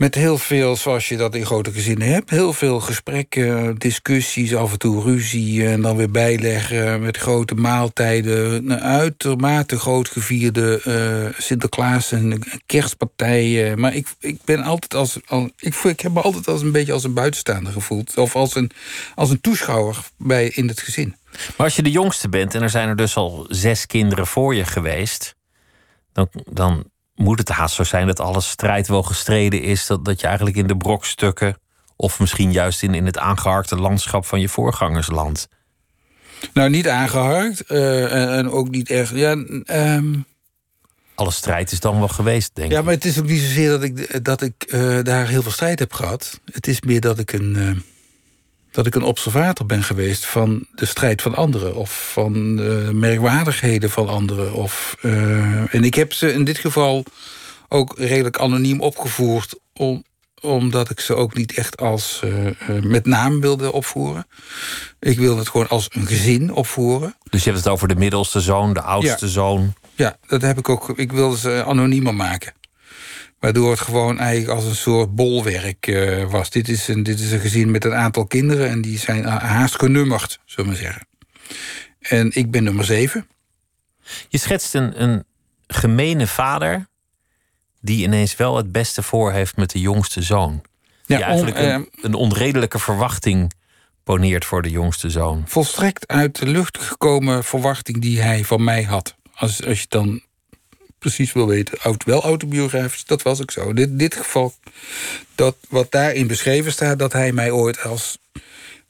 [0.01, 4.71] met heel veel, zoals je dat in grote gezinnen hebt, heel veel gesprekken, discussies, af
[4.71, 8.53] en toe ruzie en dan weer bijleggen met grote maaltijden.
[8.53, 13.79] Een uitermate groot gevierde uh, Sinterklaas en kerstpartijen.
[13.79, 15.19] Maar ik, ik ben altijd als,
[15.59, 18.17] ik, ik heb me altijd als een beetje als een buitenstaander gevoeld.
[18.17, 18.71] Of als een,
[19.15, 21.15] als een toeschouwer bij, in het gezin.
[21.31, 24.55] Maar als je de jongste bent en er zijn er dus al zes kinderen voor
[24.55, 25.35] je geweest,
[26.13, 26.90] dan, dan
[27.21, 29.85] moet het haast zo zijn dat alle strijd wel gestreden is.
[29.85, 31.57] Dat, dat je eigenlijk in de brokstukken.
[31.95, 35.47] of misschien juist in, in het aangeharkte landschap van je voorgangersland.
[36.53, 37.63] Nou, niet aangeharkt.
[37.71, 39.09] Uh, en, en, ook niet echt.
[39.09, 39.31] Ja,
[39.65, 40.25] um...
[41.15, 42.77] Alle strijd is dan wel geweest, denk ik.
[42.77, 45.51] Ja, maar het is ook niet zozeer dat ik, dat ik uh, daar heel veel
[45.51, 46.39] strijd heb gehad.
[46.51, 47.55] Het is meer dat ik een.
[47.57, 47.69] Uh,
[48.71, 51.75] dat ik een observator ben geweest van de strijd van anderen...
[51.75, 54.53] of van de merkwaardigheden van anderen.
[54.53, 57.05] Of, uh, en ik heb ze in dit geval
[57.67, 59.59] ook redelijk anoniem opgevoerd...
[59.73, 60.03] Om,
[60.41, 64.27] omdat ik ze ook niet echt als uh, uh, met naam wilde opvoeren.
[64.99, 67.15] Ik wilde het gewoon als een gezin opvoeren.
[67.29, 69.31] Dus je hebt het over de middelste zoon, de oudste ja.
[69.31, 69.73] zoon.
[69.95, 70.93] Ja, dat heb ik ook.
[70.95, 72.53] Ik wilde ze anoniemer maken.
[73.41, 76.49] Waardoor het gewoon eigenlijk als een soort bolwerk uh, was.
[76.49, 79.75] Dit is, een, dit is een gezin met een aantal kinderen en die zijn haast
[79.75, 81.07] genummerd, zullen we zeggen.
[81.99, 83.27] En ik ben nummer zeven.
[84.29, 85.23] Je schetst een, een
[85.67, 86.87] gemene vader
[87.79, 90.61] die ineens wel het beste voor heeft met de jongste zoon.
[91.05, 93.51] Die ja, eigenlijk on, uh, een, een, onredelijke verwachting
[94.03, 95.43] poneert voor de jongste zoon.
[95.45, 99.15] Volstrekt uit de lucht gekomen verwachting die hij van mij had.
[99.33, 100.21] Als, als je dan
[101.01, 103.69] precies wil weten, auto, wel autobiografisch, dat was ook zo.
[103.69, 104.53] In dit, dit geval,
[105.35, 108.17] dat wat daarin beschreven staat, dat hij mij ooit als,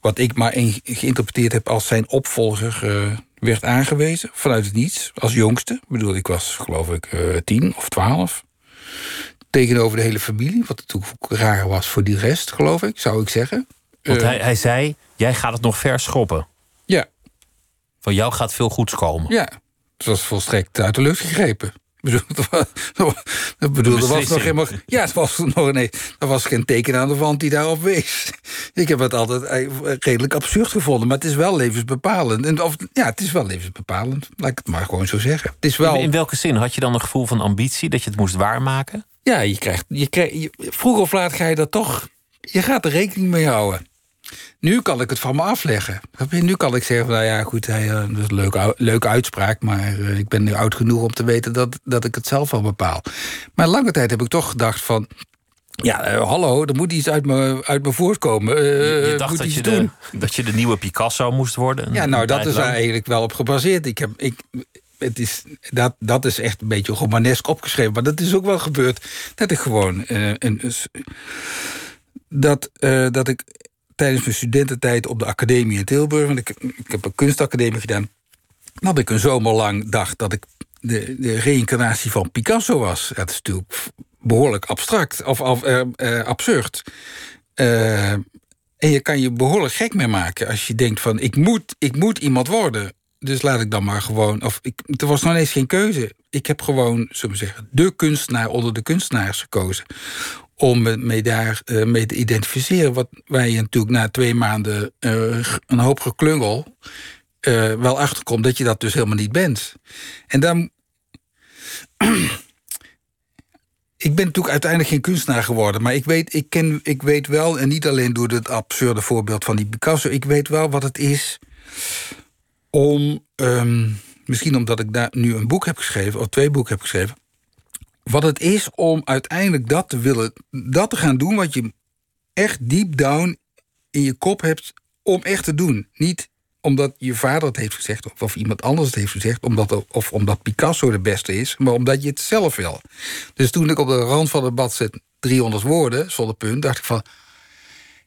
[0.00, 0.52] wat ik maar
[0.84, 5.74] geïnterpreteerd heb als zijn opvolger, uh, werd aangewezen, vanuit het niets, als jongste.
[5.74, 8.44] Ik bedoel, ik was geloof ik uh, tien of twaalf.
[9.50, 13.28] Tegenover de hele familie, wat natuurlijk raar was voor die rest, geloof ik, zou ik
[13.28, 13.66] zeggen.
[14.02, 16.46] Want uh, hij, hij zei, jij gaat het nog ver schoppen.
[16.84, 17.06] Ja.
[18.00, 19.34] Van jou gaat veel goeds komen.
[19.34, 19.48] Ja,
[19.96, 21.72] het was volstrekt uit de lucht gegrepen.
[22.02, 22.20] Bedoel,
[23.58, 24.66] dat bedoel, er was nog helemaal.
[24.86, 28.30] Ja, het was nog nee, er was geen teken aan de wand die daarop wees.
[28.74, 29.42] Ik heb het altijd
[30.04, 32.46] redelijk absurd gevonden, maar het is wel levensbepalend.
[32.46, 34.28] En, of, ja, het is wel levensbepalend.
[34.36, 35.50] Laat ik het maar gewoon zo zeggen.
[35.54, 35.94] Het is wel...
[35.94, 38.34] in, in welke zin had je dan een gevoel van ambitie dat je het moest
[38.34, 39.06] waarmaken?
[39.22, 42.08] Ja, je krijgt, je krijgt, vroeger of laat ga je dat toch...
[42.40, 43.86] Je gaat er rekening mee houden.
[44.60, 46.00] Nu kan ik het van me afleggen.
[46.30, 49.62] Nu kan ik zeggen, van, nou ja, goed, eh, dat is een leuke, leuke uitspraak...
[49.62, 52.50] maar eh, ik ben nu oud genoeg om te weten dat, dat ik het zelf
[52.50, 53.02] wel bepaal.
[53.54, 55.06] Maar lange tijd heb ik toch gedacht van...
[55.70, 58.56] ja, eh, hallo, er moet iets uit me, uit me voortkomen.
[58.56, 61.92] Eh, Je, dacht dat je, de, dat je de nieuwe Picasso moest worden.
[61.92, 62.74] Ja, nou, dat is daar lang.
[62.74, 63.86] eigenlijk wel op gebaseerd.
[63.86, 64.40] Ik heb, ik,
[64.98, 67.92] het is, dat, dat is echt een beetje romanesk opgeschreven.
[67.92, 69.04] Maar dat is ook wel gebeurd.
[69.34, 70.04] Dat ik gewoon...
[70.06, 70.86] een, s-
[72.28, 72.70] dat,
[73.10, 73.42] dat ik
[73.94, 76.26] tijdens mijn studententijd op de academie in Tilburg...
[76.26, 78.08] want ik, ik heb een kunstacademie gedaan...
[78.74, 80.44] dat ik een zomer lang dacht dat ik
[80.80, 83.12] de, de reïncarnatie van Picasso was.
[83.14, 83.90] Dat is natuurlijk
[84.20, 86.82] behoorlijk abstract of, of eh, eh, absurd.
[87.54, 91.74] Eh, en je kan je behoorlijk gek mee maken als je denkt van ik moet,
[91.78, 92.92] ik moet iemand worden.
[93.18, 94.42] Dus laat ik dan maar gewoon.
[94.44, 96.12] Of ik, er was nog eens geen keuze.
[96.30, 99.84] Ik heb gewoon, zullen we zeggen, de kunstenaar onder de kunstenaars gekozen.
[100.62, 102.92] Om me mee daar mee te identificeren.
[102.92, 106.76] Wat je natuurlijk na twee maanden eh, een hoop geklungel.
[107.40, 109.74] eh, wel achterkomt dat je dat dus helemaal niet bent.
[110.26, 110.70] En dan.
[113.96, 115.82] Ik ben natuurlijk uiteindelijk geen kunstenaar geworden.
[115.82, 119.44] Maar ik weet, ik, ken, ik weet wel, en niet alleen door het absurde voorbeeld
[119.44, 120.08] van die Picasso...
[120.08, 121.38] ik weet wel wat het is
[122.70, 123.26] om...
[123.34, 123.88] ehm,
[124.24, 127.16] misschien omdat ik daar nu een boek heb geschreven, of twee boeken heb geschreven...
[128.02, 130.32] wat het is om uiteindelijk dat te willen...
[130.50, 131.72] dat te gaan doen wat je
[132.32, 133.38] echt deep down
[133.90, 134.72] in je kop hebt
[135.02, 135.88] om echt te doen.
[135.94, 136.30] Niet
[136.60, 139.42] omdat je vader het heeft gezegd of, of iemand anders het heeft gezegd...
[139.44, 142.80] Omdat, of omdat Picasso de beste is, maar omdat je het zelf wil.
[143.34, 146.62] Dus toen ik op de rand van het bad zit, 300 woorden, zonder punt...
[146.62, 147.04] dacht ik van,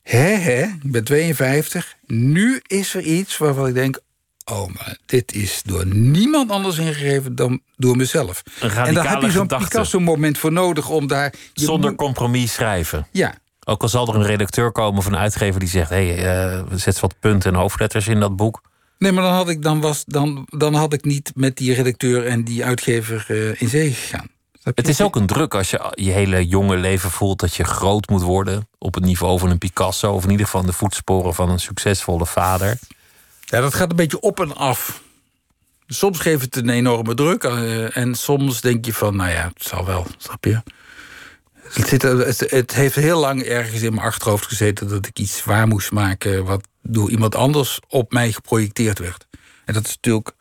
[0.01, 3.99] hè, hè, ik ben 52, nu is er iets waarvan ik denk...
[4.45, 8.43] oh, maar dit is door niemand anders ingegeven dan door mezelf.
[8.59, 9.47] En daar heb je zo'n.
[9.47, 11.33] Picasso-moment voor nodig om daar...
[11.53, 13.07] Zonder moet- compromis schrijven.
[13.11, 13.35] Ja,
[13.67, 16.63] Ook al zal er een redacteur komen of een uitgever die zegt: hé, hey, eh,
[16.75, 18.61] zet wat punten en hoofdletters in dat boek.
[18.97, 22.25] Nee, maar dan had ik, dan was, dan, dan had ik niet met die redacteur
[22.25, 24.27] en die uitgever eh, in zee gegaan.
[24.63, 28.09] Het is ook een druk als je je hele jonge leven voelt dat je groot
[28.09, 31.49] moet worden op het niveau van een Picasso, of in ieder geval de voetsporen van
[31.49, 32.79] een succesvolle vader.
[33.45, 35.01] Ja, dat gaat een beetje op en af.
[35.87, 37.43] Soms geeft het een enorme druk.
[37.43, 40.61] eh, en soms denk je van, nou ja, het zal wel, snap je?
[41.53, 44.87] Het, zit, het heeft heel lang ergens in mijn achterhoofd gezeten...
[44.87, 49.27] dat ik iets waar moest maken wat door iemand anders op mij geprojecteerd werd.
[49.65, 50.31] En dat is natuurlijk...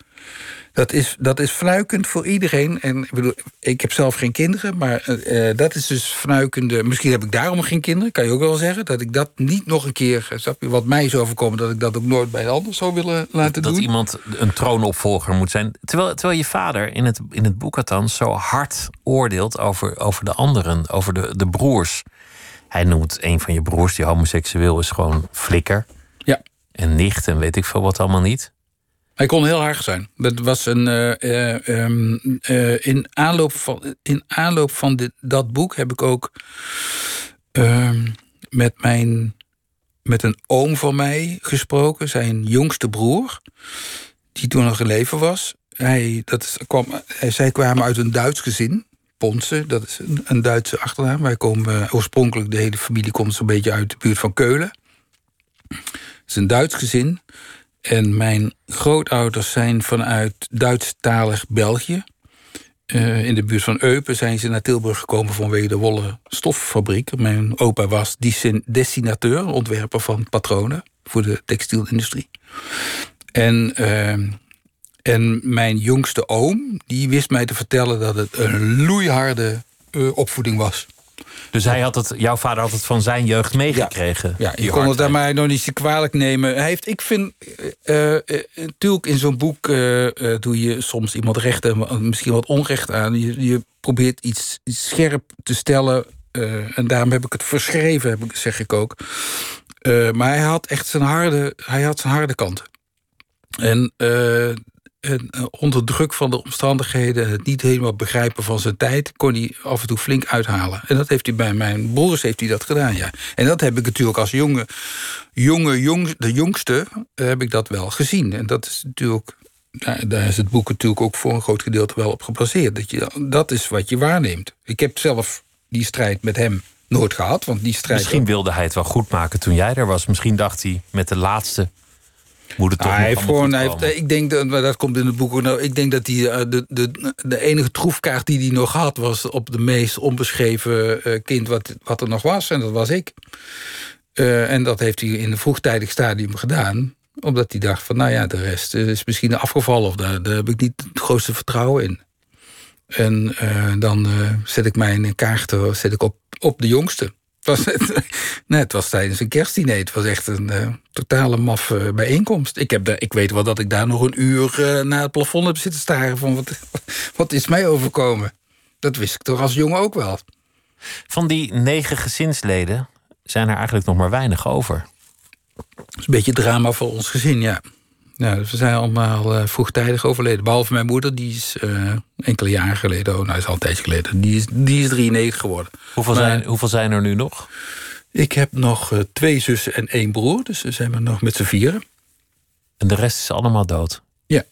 [0.75, 2.81] Dat is, dat is fnuikend voor iedereen.
[2.81, 6.83] En ik, bedoel, ik heb zelf geen kinderen, maar eh, eh, dat is dus fnuikende.
[6.85, 8.85] Misschien heb ik daarom geen kinderen, kan je ook wel zeggen.
[8.85, 11.71] Dat ik dat niet nog een keer, eh, snap je, wat mij is overkomen, dat
[11.71, 13.83] ik dat ook nooit bij een ander zou willen laten Dat doen.
[13.83, 15.71] iemand een troonopvolger moet zijn.
[15.85, 20.25] Terwijl, terwijl je vader in het, in het boek althans zo hard oordeelt over, over
[20.25, 22.03] de anderen, over de, de broers.
[22.69, 25.87] Hij noemt een van je broers die homoseksueel is gewoon flikker.
[26.19, 26.43] Ja.
[26.73, 28.53] En nicht en weet ik veel wat allemaal niet.
[29.15, 30.09] Hij kon heel hard zijn.
[30.17, 30.89] Dat was een.
[30.89, 36.03] eh, eh, ehm, eh, in aanloop van, in aanloop van dit, dat boek heb ik
[36.03, 36.33] ook
[37.53, 38.07] ehm,
[38.51, 39.37] met mijn.
[40.03, 43.41] met een oom van mij gesproken, zijn jongste broer,
[44.33, 45.55] die toen nog in leven was.
[45.69, 46.87] Hij, dat kwam,
[47.29, 48.87] zij kwamen uit een Duits gezin.
[49.19, 51.23] Ponsen, dat is een, een Duitse achternaam.
[51.23, 54.79] Wij komen oorspronkelijk, de hele familie komt zo'n beetje uit de buurt van Keulen.
[55.69, 55.83] Het
[56.27, 57.21] is een Duits gezin.
[57.85, 62.05] En mijn grootouders zijn vanuit Duitsstalig België.
[62.87, 67.17] Eh, in de buurt van Eupen zijn ze naar Tilburg gekomen vanwege de wollen stoffabriek.
[67.17, 68.17] Mijn opa was
[68.65, 72.29] dessinateur, ontwerper van patronen voor de textielindustrie.
[73.33, 74.13] En, eh,
[75.03, 80.57] en mijn jongste oom, die wist mij te vertellen dat het een loeiharde eh, opvoeding
[80.57, 80.87] was.
[81.55, 84.35] Dus hij had het, jouw vader had het van zijn jeugd meegekregen.
[84.39, 85.11] Ja, je kon het daar hardheid.
[85.11, 86.55] maar nog niet zo kwalijk nemen.
[86.55, 87.33] Hij heeft, ik vind,
[87.83, 88.21] eh, eh,
[88.55, 92.91] natuurlijk in zo'n boek eh, eh, doe je soms iemand recht en misschien wat onrecht
[92.91, 93.21] aan.
[93.21, 96.05] Je, je probeert iets, iets scherp te stellen.
[96.31, 98.97] eh, en daarom heb ik het verschreven, heb ik, zeg ik ook.
[99.79, 102.65] Eh, maar hij had echt zijn harde, hij had zijn harde kanten.
[103.61, 104.51] En, eh,
[105.05, 109.35] en eh, onder druk van de omstandigheden, het niet helemaal begrijpen van zijn tijd, kon
[109.35, 110.81] hij af en toe flink uithalen.
[110.87, 113.11] En dat heeft hij bij mijn broers heeft hij dat gedaan, ja.
[113.35, 114.67] En dat heb ik natuurlijk als jonge,
[115.33, 118.33] jonge jong, de jongste, eh, heb ik dat wel gezien.
[118.33, 119.37] En dat is natuurlijk,
[119.71, 122.75] daar, daar is het boek natuurlijk ook voor een groot gedeelte wel op gebaseerd.
[122.75, 124.55] Dat, je, dat is wat je waarneemt.
[124.65, 128.01] Ik heb zelf die strijd met hem nooit gehad, want die strijd.
[128.01, 130.07] Misschien wilde hij het wel goed maken toen jij er was.
[130.07, 131.69] Misschien dacht hij met de laatste
[132.57, 135.07] Moet het toch Ah, hij heeft gewoon, hij heeft, ik denk dat, dat komt in
[135.07, 135.43] het boek ook.
[135.43, 138.97] Nou, ik denk dat hij eh, de, de, de enige troefkaart die hij nog had,
[138.97, 142.51] was op de meest onbeschreven eh, kind wat, wat er nog was.
[142.51, 143.13] En dat was ik.
[144.13, 146.95] Eh, en dat heeft hij in een vroegtijdig stadium gedaan.
[147.21, 149.89] Omdat hij dacht van, nou ja, de rest is misschien afgevallen.
[149.89, 152.01] Of daar, daar heb ik niet het grootste vertrouwen in.
[152.87, 153.35] En
[153.79, 154.07] dan
[154.45, 157.13] zet ik mijn kaarten zet ik op, op de jongste.
[157.45, 157.75] Het was,
[158.47, 159.77] nee, het was tijdens een kerstdiner.
[159.77, 162.57] Het was echt een eh, totale maffe bijeenkomst.
[162.57, 165.11] Ik, heb daar, ik weet wel dat ik daar nog een uur eh, naar het
[165.11, 166.19] plafond heb zitten staren...
[166.19, 166.51] van wat,
[167.17, 168.33] wat is mij overkomen.
[168.79, 170.19] Dat wist ik toch als jongen ook wel.
[171.07, 172.89] Van die negen gezinsleden
[173.23, 174.87] zijn er eigenlijk nog maar weinig over.
[175.75, 177.61] Dat is een beetje drama voor ons gezin, ja.
[178.17, 180.45] Ja dus we zijn allemaal eh, vroegtijdig overleden.
[180.45, 183.19] Behalve mijn moeder, die is eh, enkele jaren geleden...
[183.19, 184.21] oh, nou, is al een tijdje geleden.
[184.21, 185.73] Die is, die is 93 geworden.
[185.95, 187.49] Hoeveel, Maar- zijn, hoeveel zijn er nu nog?
[188.11, 190.45] Ik heb nog eh, twee zussen en één broer.
[190.45, 191.83] Dus we zijn we nog met z'n vieren.
[192.77, 194.03] En de rest is allemaal dood.
[194.27, 194.43] Ja.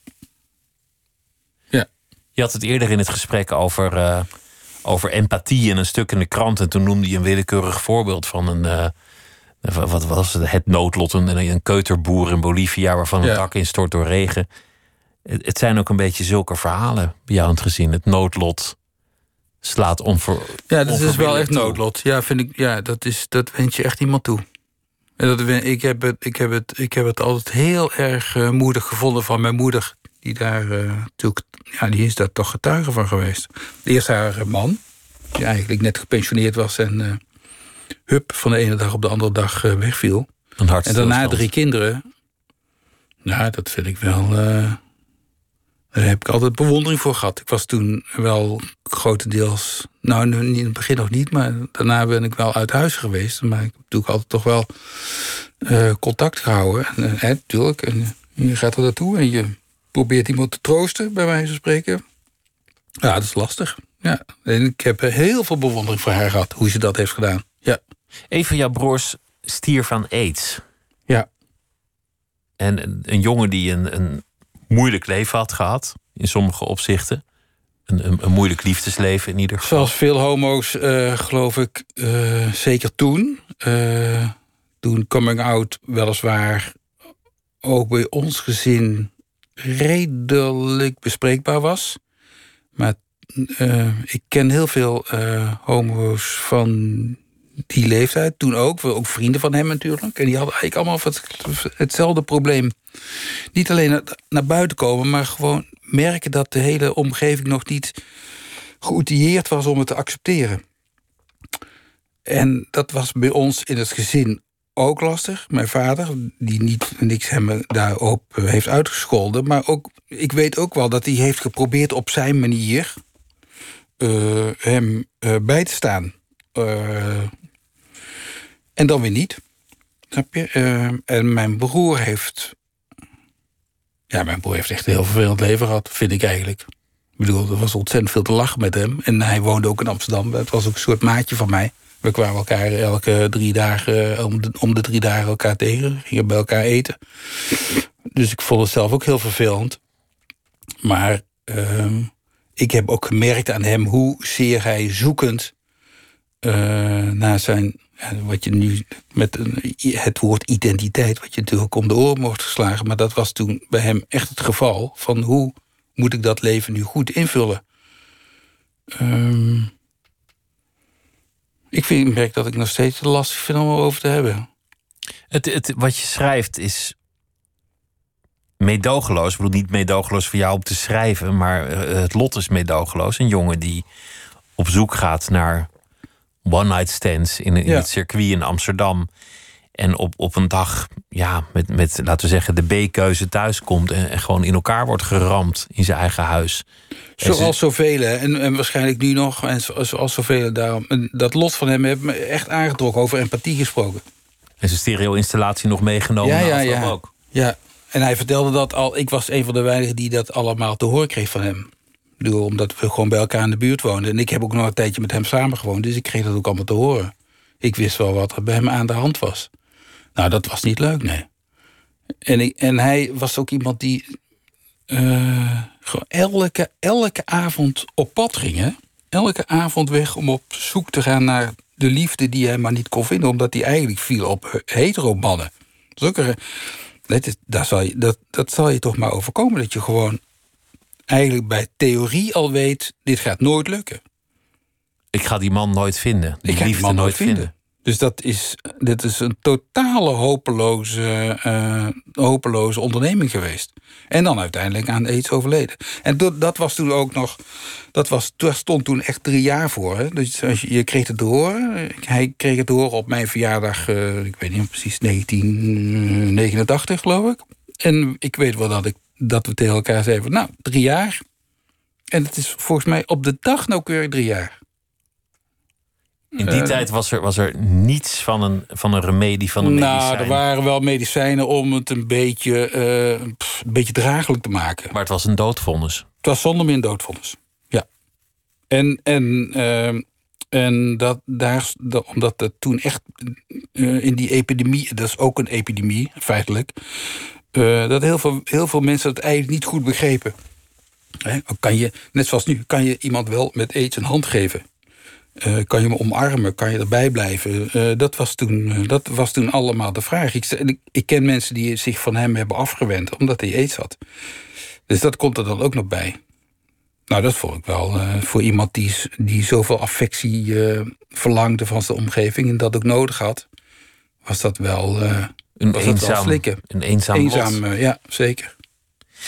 [1.70, 1.86] Ja.
[2.32, 4.24] Je had het eerder in het gesprek over,
[4.82, 6.60] over empathie in een stuk in de krant.
[6.60, 8.92] En toen noemde je een willekeurig voorbeeld van een.
[9.62, 10.50] Wat was het?
[10.50, 11.12] Het noodlot.
[11.12, 13.36] Een, een keuterboer in Bolivia waarvan het Ja.
[13.36, 14.48] dak instort door regen.
[15.22, 17.92] Het, het zijn ook een beetje zulke verhalen bij jou aan het gezien.
[17.92, 18.76] Het noodlot
[19.60, 20.32] slaat onver,
[20.66, 21.62] Ja, dat is wel onverbiddelijk echt toe.
[21.62, 22.00] noodlot.
[22.02, 24.38] Ja, vind ik, ja dat, is, dat wens je echt iemand toe.
[25.16, 28.50] En dat, ik, heb het, ik, heb het, ik heb het altijd heel erg eh,
[28.50, 29.94] moedig gevonden van mijn moeder.
[30.20, 31.46] Die daar eh, natuurlijk,
[31.80, 33.46] ja, die is daar toch getuige van geweest.
[33.84, 34.78] Eerst haar man,
[35.32, 37.12] die eigenlijk net gepensioneerd was en eh,
[38.04, 40.26] hup, van de ene dag op de andere dag eh, wegviel.
[40.56, 42.14] Een En daarna drie kinderen.
[43.22, 44.22] Nou, dat vind ik wel.
[44.38, 44.72] eh,
[45.90, 47.40] daar heb ik altijd bewondering voor gehad.
[47.40, 49.86] Ik was toen wel grotendeels.
[50.00, 53.42] Nou, in het begin nog niet, maar daarna ben ik wel uit huis geweest.
[53.42, 54.66] Maar ik heb natuurlijk altijd toch wel
[55.58, 56.86] eh, contact gehouden.
[56.96, 57.82] En, hè, natuurlijk.
[57.82, 59.44] En je gaat er naartoe en je
[59.90, 62.04] probeert iemand te troosten, bij wijze van spreken.
[62.92, 63.78] Ja, dat is lastig.
[64.00, 64.22] Ja.
[64.42, 67.42] En ik heb heel veel bewondering voor haar gehad, hoe ze dat heeft gedaan.
[67.62, 67.78] Ja.
[68.28, 70.60] Een van jouw broers stierf van aids.
[71.04, 71.30] Ja.
[72.56, 74.24] En een, een jongen die een, een
[74.68, 77.24] moeilijk leven had gehad, in sommige opzichten.
[77.84, 79.78] Een, een, een moeilijk liefdesleven in ieder geval.
[79.78, 83.40] Zoals veel homo's, eh, geloof ik, eh, zeker toen.
[83.58, 84.30] eh,
[84.80, 86.72] toen coming out weliswaar
[87.60, 89.10] ook bij ons gezin
[89.54, 91.98] redelijk bespreekbaar was.
[92.70, 92.94] Maar
[94.04, 95.04] ik ken heel veel
[95.60, 97.16] homo's van
[97.66, 98.38] die leeftijd.
[98.38, 100.18] Toen ook, ook vrienden van hem natuurlijk.
[100.18, 101.22] En die hadden eigenlijk allemaal het,
[101.76, 102.70] hetzelfde probleem.
[103.52, 108.04] Niet alleen naar, buiten komen, maar gewoon merken dat de hele omgeving nog niet
[108.80, 110.62] geoutilleerd was om het te accepteren.
[112.22, 114.42] En dat was bij ons in het gezin
[114.74, 115.46] ook lastig.
[115.48, 116.08] Mijn vader,
[116.38, 119.44] die niet niks hem daarop heeft uitgescholden.
[119.44, 122.94] Maar ook, ik weet ook wel dat hij heeft geprobeerd op zijn manier
[123.96, 126.14] eh, hem eh, bij te staan.
[126.52, 127.22] Eh,
[128.74, 129.38] en dan weer niet.
[130.08, 130.48] Snap je?
[130.48, 132.54] Eh, en mijn broer heeft.
[134.06, 136.60] Ja, mijn broer heeft echt een heel vervelend leven gehad, vind ik eigenlijk.
[137.12, 139.00] Ik bedoel, er was ontzettend veel te lachen met hem.
[139.04, 140.34] En hij woonde ook in Amsterdam.
[140.34, 141.72] Het was ook een soort maatje van mij.
[142.00, 144.24] We kwamen elkaar elke drie dagen, eh,
[144.58, 146.00] om de, drie dagen elkaar tegen.
[146.04, 146.98] Gingen bij elkaar eten.
[148.02, 149.80] Dus ik vond het zelf ook heel vervelend.
[150.80, 152.02] Maar ehm,
[152.54, 155.54] ik heb ook gemerkt aan hem hoezeer hij zoekend
[156.38, 156.52] eh,
[157.10, 157.80] naar zijn.
[158.02, 162.20] Ja, Wat je nu met een, het woord identiteit, wat je natuurlijk om de oren
[162.20, 162.86] mocht geslagen.
[162.86, 164.92] Maar dat was toen bij hem echt het geval.
[164.94, 165.54] Van hoe
[165.94, 167.64] moet ik dat leven nu goed invullen?
[168.84, 169.62] Ehm,
[171.70, 174.50] ik vind, ik merk dat ik nog steeds te lastig vind om erover te hebben.
[175.28, 176.94] Het, het, wat je schrijft is
[178.56, 179.32] meedogenloos.
[179.32, 183.18] Ik bedoel, niet meedogenloos voor jou om te schrijven, maar eh, het lot is meedogenloos.
[183.18, 183.84] Een jongen die
[184.54, 185.70] op zoek gaat naar
[186.42, 187.76] one-night stands in, in Ja.
[187.76, 189.08] het circuit in Amsterdam.
[189.72, 193.90] En op, op een dag, ja, met, met laten we zeggen, de B-keuze thuis komt.
[193.90, 196.64] En, en gewoon in elkaar wordt geramd in zijn eigen huis.
[197.16, 200.84] Zoals zoveel, en, en waarschijnlijk nu nog, en zo- zoals zoveel daarom.
[200.88, 204.00] En dat lot van hem heeft me echt aangetrokken, over empathie gesproken.
[204.58, 206.34] En zijn stereo-installatie nog meegenomen.
[206.36, 206.84] Ja, ja, ja.
[206.84, 207.12] ook.
[207.28, 207.56] Ja,
[207.88, 208.96] en hij vertelde dat al.
[208.96, 211.70] Ik was een van de weinigen die dat allemaal te horen kreeg van hem.
[212.30, 214.10] Omdat we gewoon bij elkaar in de buurt woonden.
[214.10, 216.34] En ik heb ook nog een tijdje met hem samen gewoond, dus ik kreeg dat
[216.34, 217.14] ook allemaal te horen.
[217.58, 219.50] Ik wist wel wat er bij hem aan de hand was.
[220.14, 221.26] Nou, dat was niet leuk, nee.
[222.18, 224.04] En, ik, en hij was ook iemand die
[225.80, 228.76] gewoon elke, elke avond op pad ging.
[229.08, 232.88] Elke avond weg om op zoek te gaan naar de liefde die hij maar niet
[232.88, 233.28] kon vinden.
[233.28, 235.50] Omdat hij eigenlijk viel op hetero mannen.
[235.94, 236.14] Dat
[237.06, 239.60] Dat, dat, dat, dat zal je toch maar overkomen.
[239.60, 240.20] Dat je gewoon
[241.04, 244.00] eigenlijk bij theorie al weet: dit gaat nooit lukken.
[245.10, 246.36] Ik ga die man nooit vinden.
[246.40, 247.36] Die Ik ga die man nooit vinden.
[247.36, 247.54] vinden.
[247.82, 253.72] Dus dat is, dit is een totale hopeloze, eh, hopeloze onderneming geweest.
[254.08, 255.76] En dan uiteindelijk aan aids overleden.
[256.02, 257.36] En dat, dat was toen ook nog.
[257.90, 259.98] Dat was, daar stond toen echt drie jaar voor.
[259.98, 260.08] Hè?
[260.08, 261.88] Dus als je, je kreeg het te horen.
[262.04, 267.32] Hij kreeg het te horen op mijn verjaardag, eh, ik weet niet precies, 1989 geloof
[267.32, 267.40] ik.
[267.76, 268.96] En ik weet wel dat, ik,
[269.28, 271.20] dat we tegen elkaar zeiden: van, Nou, drie jaar.
[272.04, 274.58] En het is volgens mij op de dag nauwkeurig drie jaar.
[276.30, 276.62] In die Eh.
[276.62, 280.18] tijd was er, was er niets van een, van een remedie, van een nou, medicijn.
[280.20, 284.88] er waren wel medicijnen om het een beetje, eh, pff, een beetje draaglijk te maken.
[284.92, 285.96] Maar het was een doodvonnis.
[286.16, 287.36] Het was zonder meer een doodvonnis.
[287.68, 287.86] Ja.
[288.68, 290.02] En, en, ehm,
[290.48, 293.02] en dat, daar, dat- omdat het toen echt
[293.72, 296.70] eh, in die epidemie, dat is ook een epidemie feitelijk,
[297.52, 300.34] eh, dat heel veel, heel veel mensen het eigenlijk niet goed begrepen.
[301.60, 304.62] Kan je, net zoals nu, kan je iemand wel met aids een hand geven?
[305.32, 306.54] Eh, kan je me omarmen?
[306.54, 307.70] Kan je erbij blijven?
[307.70, 310.34] Eh, dat, was toen, dat was toen allemaal de vraag.
[310.34, 313.98] Ik, ik, ik ken mensen die zich van hem hebben afgewend omdat hij aids had.
[314.86, 316.16] Dus dat komt er dan ook nog bij.
[317.06, 320.54] Nou, dat vond ik wel voor iemand die, die zoveel affectie
[321.08, 323.48] verlangde van zijn omgeving en dat ook nodig had,
[324.24, 324.98] was dat wel,
[325.62, 326.28] Een was eenzaam,
[326.66, 327.16] een eenzaam.
[327.16, 328.56] Eenzaam, eh, ja, zeker.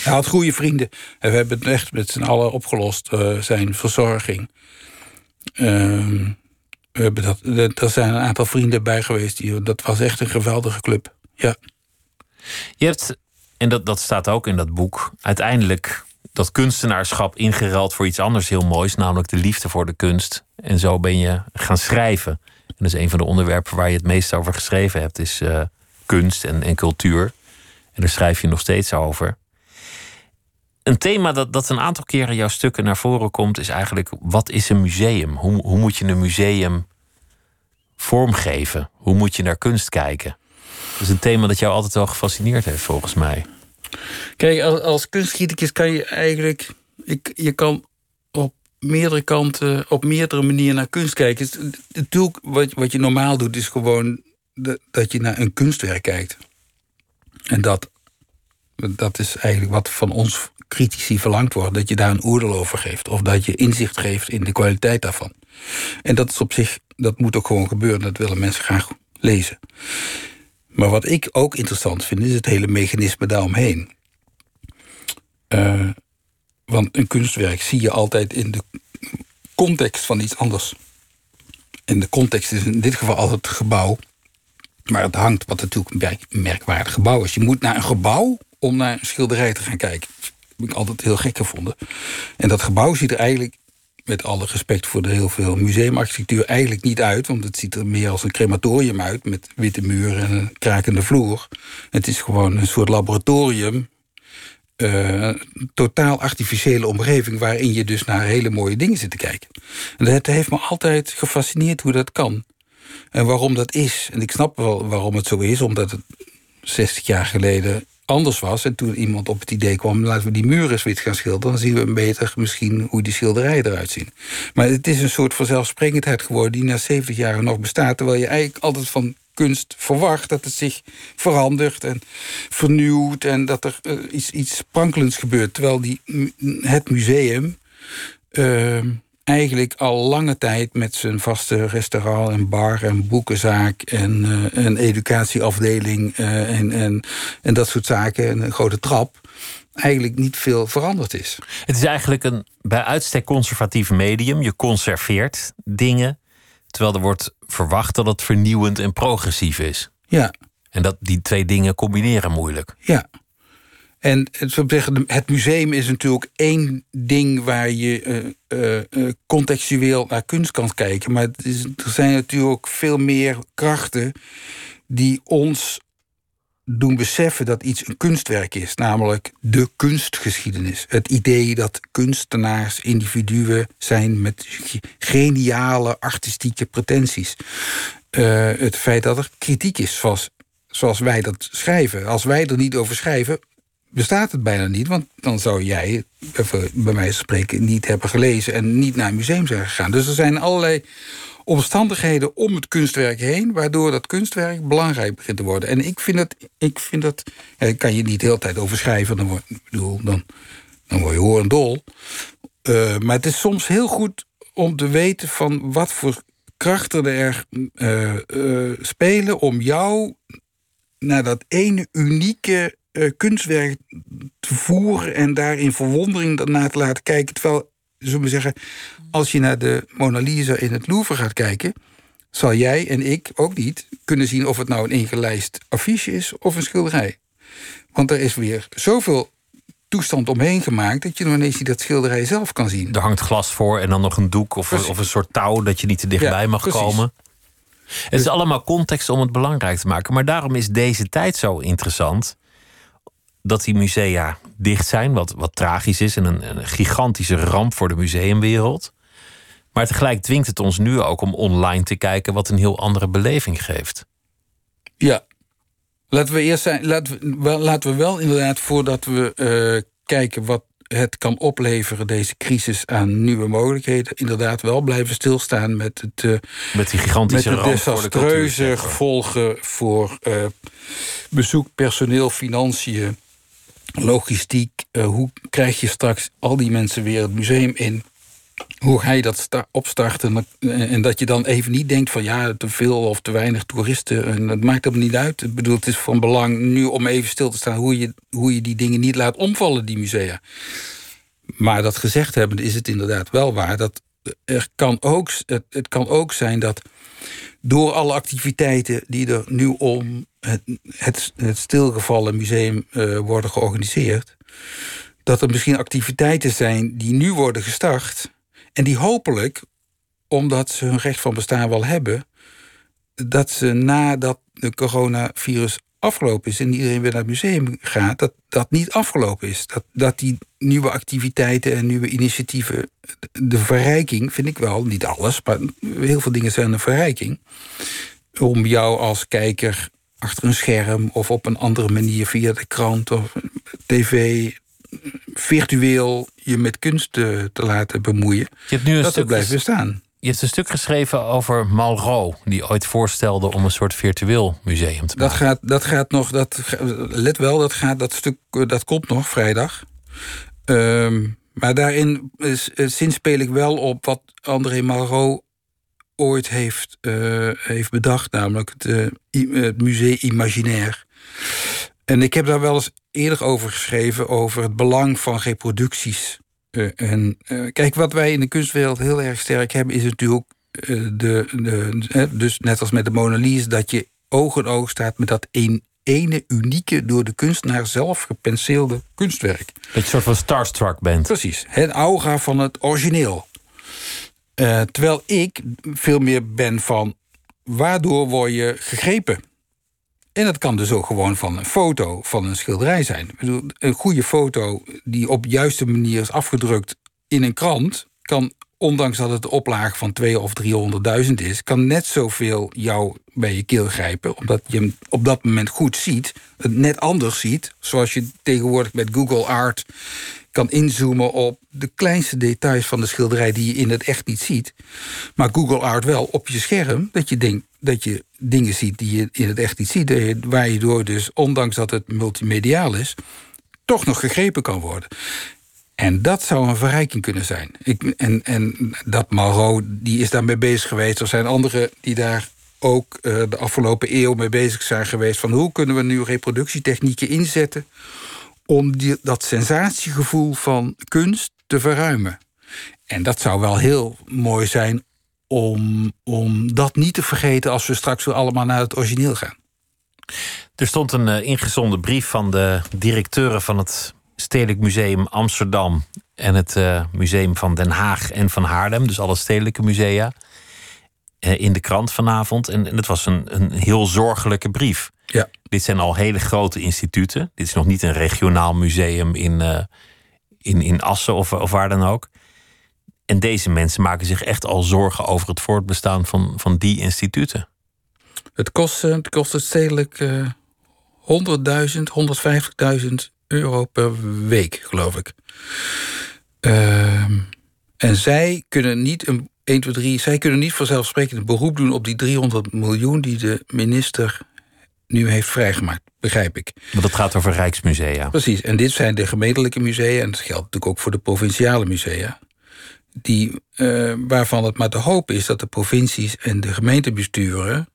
[0.03, 0.89] Hij had goede vrienden.
[1.19, 4.49] En we hebben het echt met z'n allen opgelost, eh, zijn verzorging.
[5.53, 6.23] Ehm,
[6.91, 9.37] we hebben dat, dat- er zijn een aantal vrienden bij geweest.
[9.37, 11.15] Die, dat was echt een geweldige club.
[11.35, 11.55] Ja,
[12.75, 13.17] Je hebt,
[13.57, 18.49] en dat, dat staat ook in dat boek, uiteindelijk dat kunstenaarschap ingeruild voor iets anders
[18.49, 20.43] heel moois, namelijk de liefde voor de kunst.
[20.55, 22.39] En zo ben je gaan schrijven.
[22.67, 25.41] En dat is een van de onderwerpen waar je het meest over geschreven hebt, is
[25.41, 25.61] eh,
[26.05, 27.33] kunst en, en cultuur.
[27.93, 29.37] En daar schrijf je nog steeds over.
[30.83, 34.49] Een thema dat, dat een aantal keren jouw stukken naar voren komt, is eigenlijk: wat
[34.49, 35.35] is een museum?
[35.35, 36.87] Hoe, hoe moet je een museum
[37.95, 38.89] vormgeven?
[38.93, 40.37] Hoe moet je naar kunst kijken?
[40.91, 43.45] Dat is een thema dat jou altijd wel gefascineerd heeft, volgens mij.
[44.35, 45.09] Kijk, als, als
[45.71, 46.69] kan je eigenlijk.
[47.03, 47.85] Ik, je kan
[48.31, 51.73] op meerdere kanten, op meerdere manieren naar kunst kijken.
[51.87, 54.21] Natuurlijk, wat, wat je normaal doet, is gewoon
[54.91, 56.37] dat je naar een kunstwerk kijkt.
[57.43, 57.89] En dat,
[58.75, 62.77] dat is eigenlijk wat van ons critici verlangd wordt: dat je daar een oordeel over
[62.77, 63.07] geeft.
[63.07, 65.33] Of dat je inzicht geeft in de kwaliteit daarvan.
[66.01, 67.99] En dat is op zich, dat moet ook gewoon gebeuren.
[67.99, 68.89] Dat willen mensen graag
[69.19, 69.59] lezen.
[70.67, 73.89] Maar wat ik ook interessant vind, is het hele mechanisme daaromheen.
[75.47, 75.89] Eh,
[76.65, 78.63] want een kunstwerk zie je altijd in de
[79.55, 80.73] context van iets anders.
[81.85, 83.97] En de context is in dit geval altijd het gebouw.
[84.91, 87.33] Maar het hangt, wat natuurlijk een merk- merkwaardig gebouw is.
[87.33, 90.09] Je moet naar een gebouw om naar een schilderij te gaan kijken.
[90.19, 91.75] Dat heb ik altijd heel gek gevonden.
[92.37, 93.55] En dat gebouw ziet er eigenlijk,
[94.03, 97.27] met alle respect voor de heel veel museumarchitectuur, eigenlijk niet uit.
[97.27, 99.23] Want het ziet er meer als een crematorium uit.
[99.25, 101.47] Met witte muren en een krakende vloer.
[101.89, 103.89] Het is gewoon een soort laboratorium
[104.75, 105.29] eh,
[105.73, 107.39] totaal artificiële omgeving...
[107.39, 109.49] waarin je dus naar hele mooie dingen zit te kijken.
[109.97, 112.43] En dat heeft me altijd gefascineerd hoe dat kan.
[113.11, 114.09] En waarom dat is.
[114.11, 116.01] En ik snap wel waarom het zo is, omdat het
[116.61, 118.65] 60 jaar geleden anders was.
[118.65, 121.51] En toen iemand op het idee kwam, laten we die muren eens wit gaan schilderen...
[121.51, 124.09] dan zien we beter misschien hoe die schilderijen eruit zien.
[124.53, 126.51] Maar het is een soort vanzelfsprekendheid geworden...
[126.51, 130.53] die na 70 jaar nog bestaat, terwijl je eigenlijk altijd van kunst verwacht dat het
[130.53, 130.81] zich
[131.15, 132.01] verandert en
[132.49, 135.53] vernieuwt en dat er eh, iets, iets sprankelends gebeurt.
[135.53, 136.01] Terwijl die,
[136.61, 137.57] het museum
[138.31, 138.79] eh,
[139.25, 144.77] eigenlijk al lange tijd met zijn vaste restaurant en bar en boekenzaak en eh, een
[144.77, 147.03] educatieafdeling eh, en, en,
[147.41, 149.21] en dat soort zaken en een grote trap
[149.73, 151.37] eigenlijk niet veel veranderd is.
[151.65, 154.41] Het is eigenlijk een bij uitstek conservatief medium.
[154.41, 156.19] Je conserveert dingen,
[156.67, 159.89] terwijl er wordt verwacht dat het vernieuwend en progressief is.
[160.07, 160.33] Ja,
[160.69, 162.75] En dat die twee dingen combineren moeilijk.
[162.79, 163.09] Ja.
[164.05, 164.55] En het,
[165.07, 170.73] het museum is natuurlijk één ding waar je eh, eh, eh, contextueel naar kunst kan
[170.73, 171.11] kijken.
[171.11, 174.11] Maar er zijn natuurlijk veel meer krachten
[174.87, 175.79] die ons
[176.65, 178.75] doen beseffen dat iets een kunstwerk is.
[178.75, 180.85] Namelijk de kunstgeschiedenis.
[180.89, 187.35] Het idee dat kunstenaars individuen zijn met ge- geniale artistieke pretenties.
[188.09, 190.29] Het feit dat er kritiek is, zoals,
[190.67, 192.05] zoals wij dat schrijven.
[192.05, 193.39] Als wij er niet over schrijven,
[193.89, 194.87] bestaat het bijna niet.
[194.87, 196.03] Want dan zou jij,
[196.73, 199.91] bij mij spreken, niet hebben gelezen en niet naar een museum zijn gegaan.
[199.91, 200.83] Dus er zijn allerlei
[201.43, 205.69] omstandigheden om het kunstwerk heen, waardoor dat kunstwerk belangrijk begint te worden.
[205.69, 207.23] En ik vind dat, ik vind dat,
[207.77, 210.23] kan je niet de hele tijd over schrijven, dan word, ik bedoel, dan,
[210.87, 211.83] dan word je horendol.
[212.63, 216.23] Uh, maar het is soms heel goed om te weten van wat voor
[216.57, 220.13] krachten er uh, uh, spelen om jou
[220.99, 222.75] naar dat ene unieke
[223.17, 223.77] kunstwerk
[224.39, 227.33] te voeren en daar in verwondering naar te laten kijken.
[227.33, 228.53] Terwijl, zullen we zeggen,
[229.11, 231.73] als je naar de Mona Lisa in het Louvre gaat kijken,
[232.31, 236.37] zal jij en ik ook niet kunnen zien of het nou een ingelijst affiche is
[236.37, 237.17] of een schilderij.
[237.91, 239.29] Want er is weer zoveel
[239.87, 242.93] toestand omheen gemaakt dat je nog ineens niet dat schilderij zelf kan zien.
[242.93, 245.81] Er hangt glas voor en dan nog een doek of, of een soort touw dat
[245.81, 247.13] je niet te dichtbij mag komen.
[247.85, 250.13] Het is allemaal context om het belangrijk te maken.
[250.13, 252.37] Maar daarom is deze tijd zo interessant.
[253.47, 257.87] Dat die musea dicht zijn, wat, wat tragisch is en een, een gigantische ramp voor
[257.87, 258.93] de museumwereld.
[259.73, 263.07] Maar tegelijk dwingt het ons nu ook om online te kijken, wat een heel andere
[263.07, 264.05] beleving geeft.
[264.97, 265.25] Ja.
[266.09, 270.63] Laten we eerst zijn, laten we, laten we wel inderdaad, voordat we uh, kijken wat
[270.83, 276.23] het kan opleveren, deze crisis aan nieuwe mogelijkheden, inderdaad wel blijven stilstaan met het.
[276.23, 276.37] Uh,
[276.73, 280.45] met die gigantische met de desastreuze gevolgen voor uh,
[281.29, 283.17] bezoek, personeel, financiën,
[283.95, 284.71] logistiek.
[284.91, 288.03] hoe krijg je straks al die mensen weer het museum in?
[288.77, 290.45] hoe ga je dat opstarten?
[290.59, 294.25] En dat je dan even niet denkt van ja, te veel of te weinig toeristen.
[294.25, 295.41] En dat maakt hem niet uit.
[295.41, 298.55] Ik bedoel, het is van belang nu om even stil te staan hoe je, hoe
[298.55, 300.41] je die dingen niet laat omvallen, die musea.
[301.45, 303.77] Maar dat gezegd hebben, is het inderdaad wel waar.
[303.77, 304.01] Dat
[304.45, 306.81] er kan ook, het, het kan ook zijn dat
[307.67, 314.37] door alle activiteiten die er nu om het, het, het stilgevallen museum uh, worden georganiseerd,
[315.23, 318.31] dat er misschien activiteiten zijn die nu worden gestart
[318.73, 319.61] en die hopelijk,
[320.27, 322.25] omdat ze hun recht van bestaan wel hebben,
[323.15, 328.33] dat ze nadat de coronavirus afgelopen is en iedereen weer naar het museum gaat, dat
[328.49, 329.67] dat niet afgelopen is.
[329.67, 332.89] Dat, dat die nieuwe activiteiten en nieuwe initiatieven,
[333.31, 335.57] de verrijking, vind ik wel, niet alles, maar
[335.99, 337.39] heel veel dingen zijn een verrijking.
[338.39, 343.11] Om jou als kijker achter een scherm of op een andere manier via de krant
[343.11, 343.33] of
[343.85, 344.51] tv
[345.33, 348.47] virtueel je met kunst te, te laten bemoeien.
[348.67, 350.01] Je hebt nu een dat stuk blijft bestaan.
[350.25, 355.07] Je hebt een stuk geschreven over Malraux, die ooit voorstelde om een soort virtueel museum
[355.07, 355.45] te dat maken.
[355.45, 356.77] Gaat, dat gaat nog, dat,
[357.09, 359.83] let wel, dat, gaat, dat stuk dat komt nog vrijdag.
[360.65, 365.41] Um, maar daarin is, sinds speel ik wel op wat André Malraux
[366.15, 368.85] ooit heeft, uh, heeft bedacht, namelijk het,
[369.31, 370.97] uh, het Musée Imaginaire.
[372.05, 376.39] En ik heb daar wel eens eerder over geschreven, over het belang van reproducties.
[376.75, 380.45] Uh, en uh, kijk, wat wij in de kunstwereld heel erg sterk hebben, is natuurlijk
[380.89, 384.89] uh, de, de, dus net als met de Mona Lisa, dat je oog in oog
[384.89, 389.73] staat met dat een, ene unieke, door de kunstenaar zelf gepenseelde kunstwerk.
[389.73, 391.27] Dat je een soort van starstruck bent.
[391.27, 393.47] Precies, het aura van het origineel.
[394.91, 397.15] terwijl ik veel meer ben van
[397.63, 399.39] waardoor word je gegrepen?
[400.35, 403.29] En dat kan dus ook gewoon van een foto van een schilderij zijn.
[403.79, 406.95] Een goede foto die op juiste manier is afgedrukt
[407.27, 410.51] in een krant, kan, ondanks dat het de oplage van 2 of
[411.25, 415.43] 300.000 is, kan net zoveel jou bij je keel grijpen, omdat je hem op dat
[415.43, 419.85] moment goed ziet, het net anders ziet, zoals je tegenwoordig met Google Art
[420.51, 424.39] kan inzoomen op de kleinste details van de schilderij die je in het echt niet
[424.39, 424.73] ziet.
[425.35, 429.15] Maar Google Art wel op je scherm, dat je denkt dat je dingen ziet die
[429.15, 430.35] je in het echt niet ziet.
[430.45, 433.15] Waar je door dus, ondanks dat het multimediaal is,
[433.85, 435.09] toch nog gegrepen kan worden.
[435.95, 437.71] En dat zou een verrijking kunnen zijn.
[437.83, 441.19] Ik, en, en dat Malraux, die is daarmee bezig geweest.
[441.19, 445.39] Er zijn anderen die daar ook uh, de afgelopen eeuw mee bezig zijn geweest.
[445.39, 447.85] Van hoe kunnen we nu reproductietechnieken inzetten
[448.65, 452.37] om die, dat sensatiegevoel van kunst te verruimen.
[453.05, 455.03] En dat zou wel heel mooi zijn
[455.47, 459.55] om, om dat niet te vergeten als we straks weer allemaal naar het origineel gaan.
[460.75, 466.03] Er stond een uh, ingezonden brief van de directeuren van het Stedelijk Museum Amsterdam
[466.35, 470.33] en het uh, Museum van Den Haag en van Haarlem, dus alle stedelijke musea,
[471.39, 472.69] uh, in de krant vanavond.
[472.69, 475.11] En, en het was een, een heel zorgelijke brief.
[475.25, 475.49] Ja.
[475.63, 477.51] Dit zijn al hele grote instituten.
[477.55, 479.87] Dit is nog niet een regionaal museum in,
[480.57, 482.29] in, in Assen of, of waar dan ook.
[483.25, 487.67] En deze mensen maken zich echt al zorgen over het voortbestaan van, van die instituten.
[488.53, 490.49] Het kost, het kost het stedelijk uh,
[491.21, 491.31] 100.000,
[493.01, 493.13] 150.000
[493.47, 495.33] euro per week, geloof ik.
[496.59, 497.39] Ehm,
[497.97, 501.91] en zij kunnen niet een 1, 2, 3, zij kunnen niet vanzelfsprekend een beroep doen
[501.91, 504.39] op die 300 miljoen die de minister
[505.07, 506.71] nu heeft vrijgemaakt, begrijp ik.
[506.91, 508.29] Want dat gaat over Rijksmusea.
[508.29, 511.85] Precies, en dit zijn de gemeentelijke musea, en dat geldt natuurlijk ook voor de provinciale
[511.85, 512.39] musea.
[513.21, 517.89] Die, uh, waarvan het maar te hopen is dat de provincies en de gemeentebesturen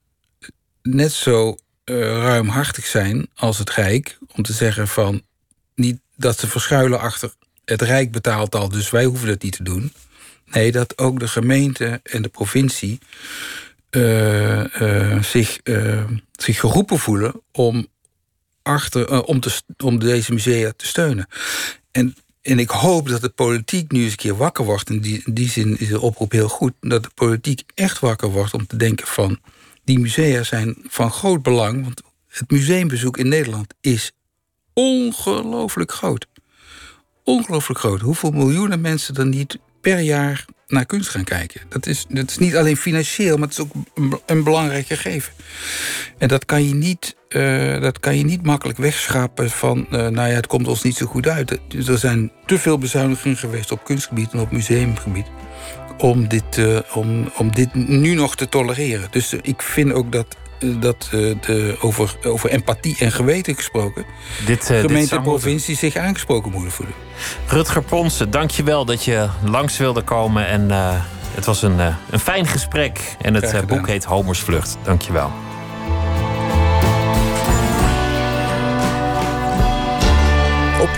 [0.83, 4.19] net zo uh, ruimhartig zijn als het Rijk.
[4.35, 5.23] Om te zeggen van
[5.75, 9.63] niet dat ze verschuilen achter het Rijk betaalt al, dus wij hoeven dat niet te
[9.63, 9.93] doen.
[10.45, 12.99] Nee, dat ook de gemeente en de provincie
[13.91, 15.61] uh, zich,
[16.33, 17.87] zich geroepen voelen om,
[18.63, 21.27] achter, om, te, om deze musea te steunen.
[21.91, 24.91] En, en ik hoop dat de politiek nu eens een keer wakker wordt.
[24.91, 26.73] In die, die zin is de oproep heel goed.
[26.81, 29.39] Dat de politiek echt wakker wordt om te denken van...
[29.85, 31.83] die musea zijn van groot belang.
[31.83, 34.13] Want het museumbezoek in Nederland is
[34.73, 36.27] ongelooflijk groot.
[37.25, 38.01] Ongelooflijk groot.
[38.01, 41.61] Hoeveel miljoenen mensen er niet per jaar naar kunst gaan kijken.
[41.69, 45.33] Dat is, dat is niet alleen financieel, maar het is ook een, een belangrijk gegeven.
[46.19, 49.79] En dat kan je niet, uh, dat kan je niet makkelijk wegschrapen van...
[49.79, 51.59] Uh, nou ja, het komt ons niet zo goed uit.
[51.69, 55.27] Dus er zijn te veel bezuinigingen geweest op kunstgebied en op museumgebied...
[55.99, 59.09] om dit, uh, om, om dit nu nog te tolereren.
[59.11, 60.27] Dus ik vind ook dat
[60.81, 64.05] dat de, over, over empathie en geweten gesproken...
[64.47, 66.95] Dit, gemeente en provincie zich aangesproken moeten voelen.
[67.47, 70.47] Rutger Ponsen, dank je wel dat je langs wilde komen.
[70.47, 70.93] En uh,
[71.35, 73.17] het was een, uh, een fijn gesprek.
[73.21, 74.77] En het boek heet Homers Vlucht.
[74.83, 75.33] Dank je wel.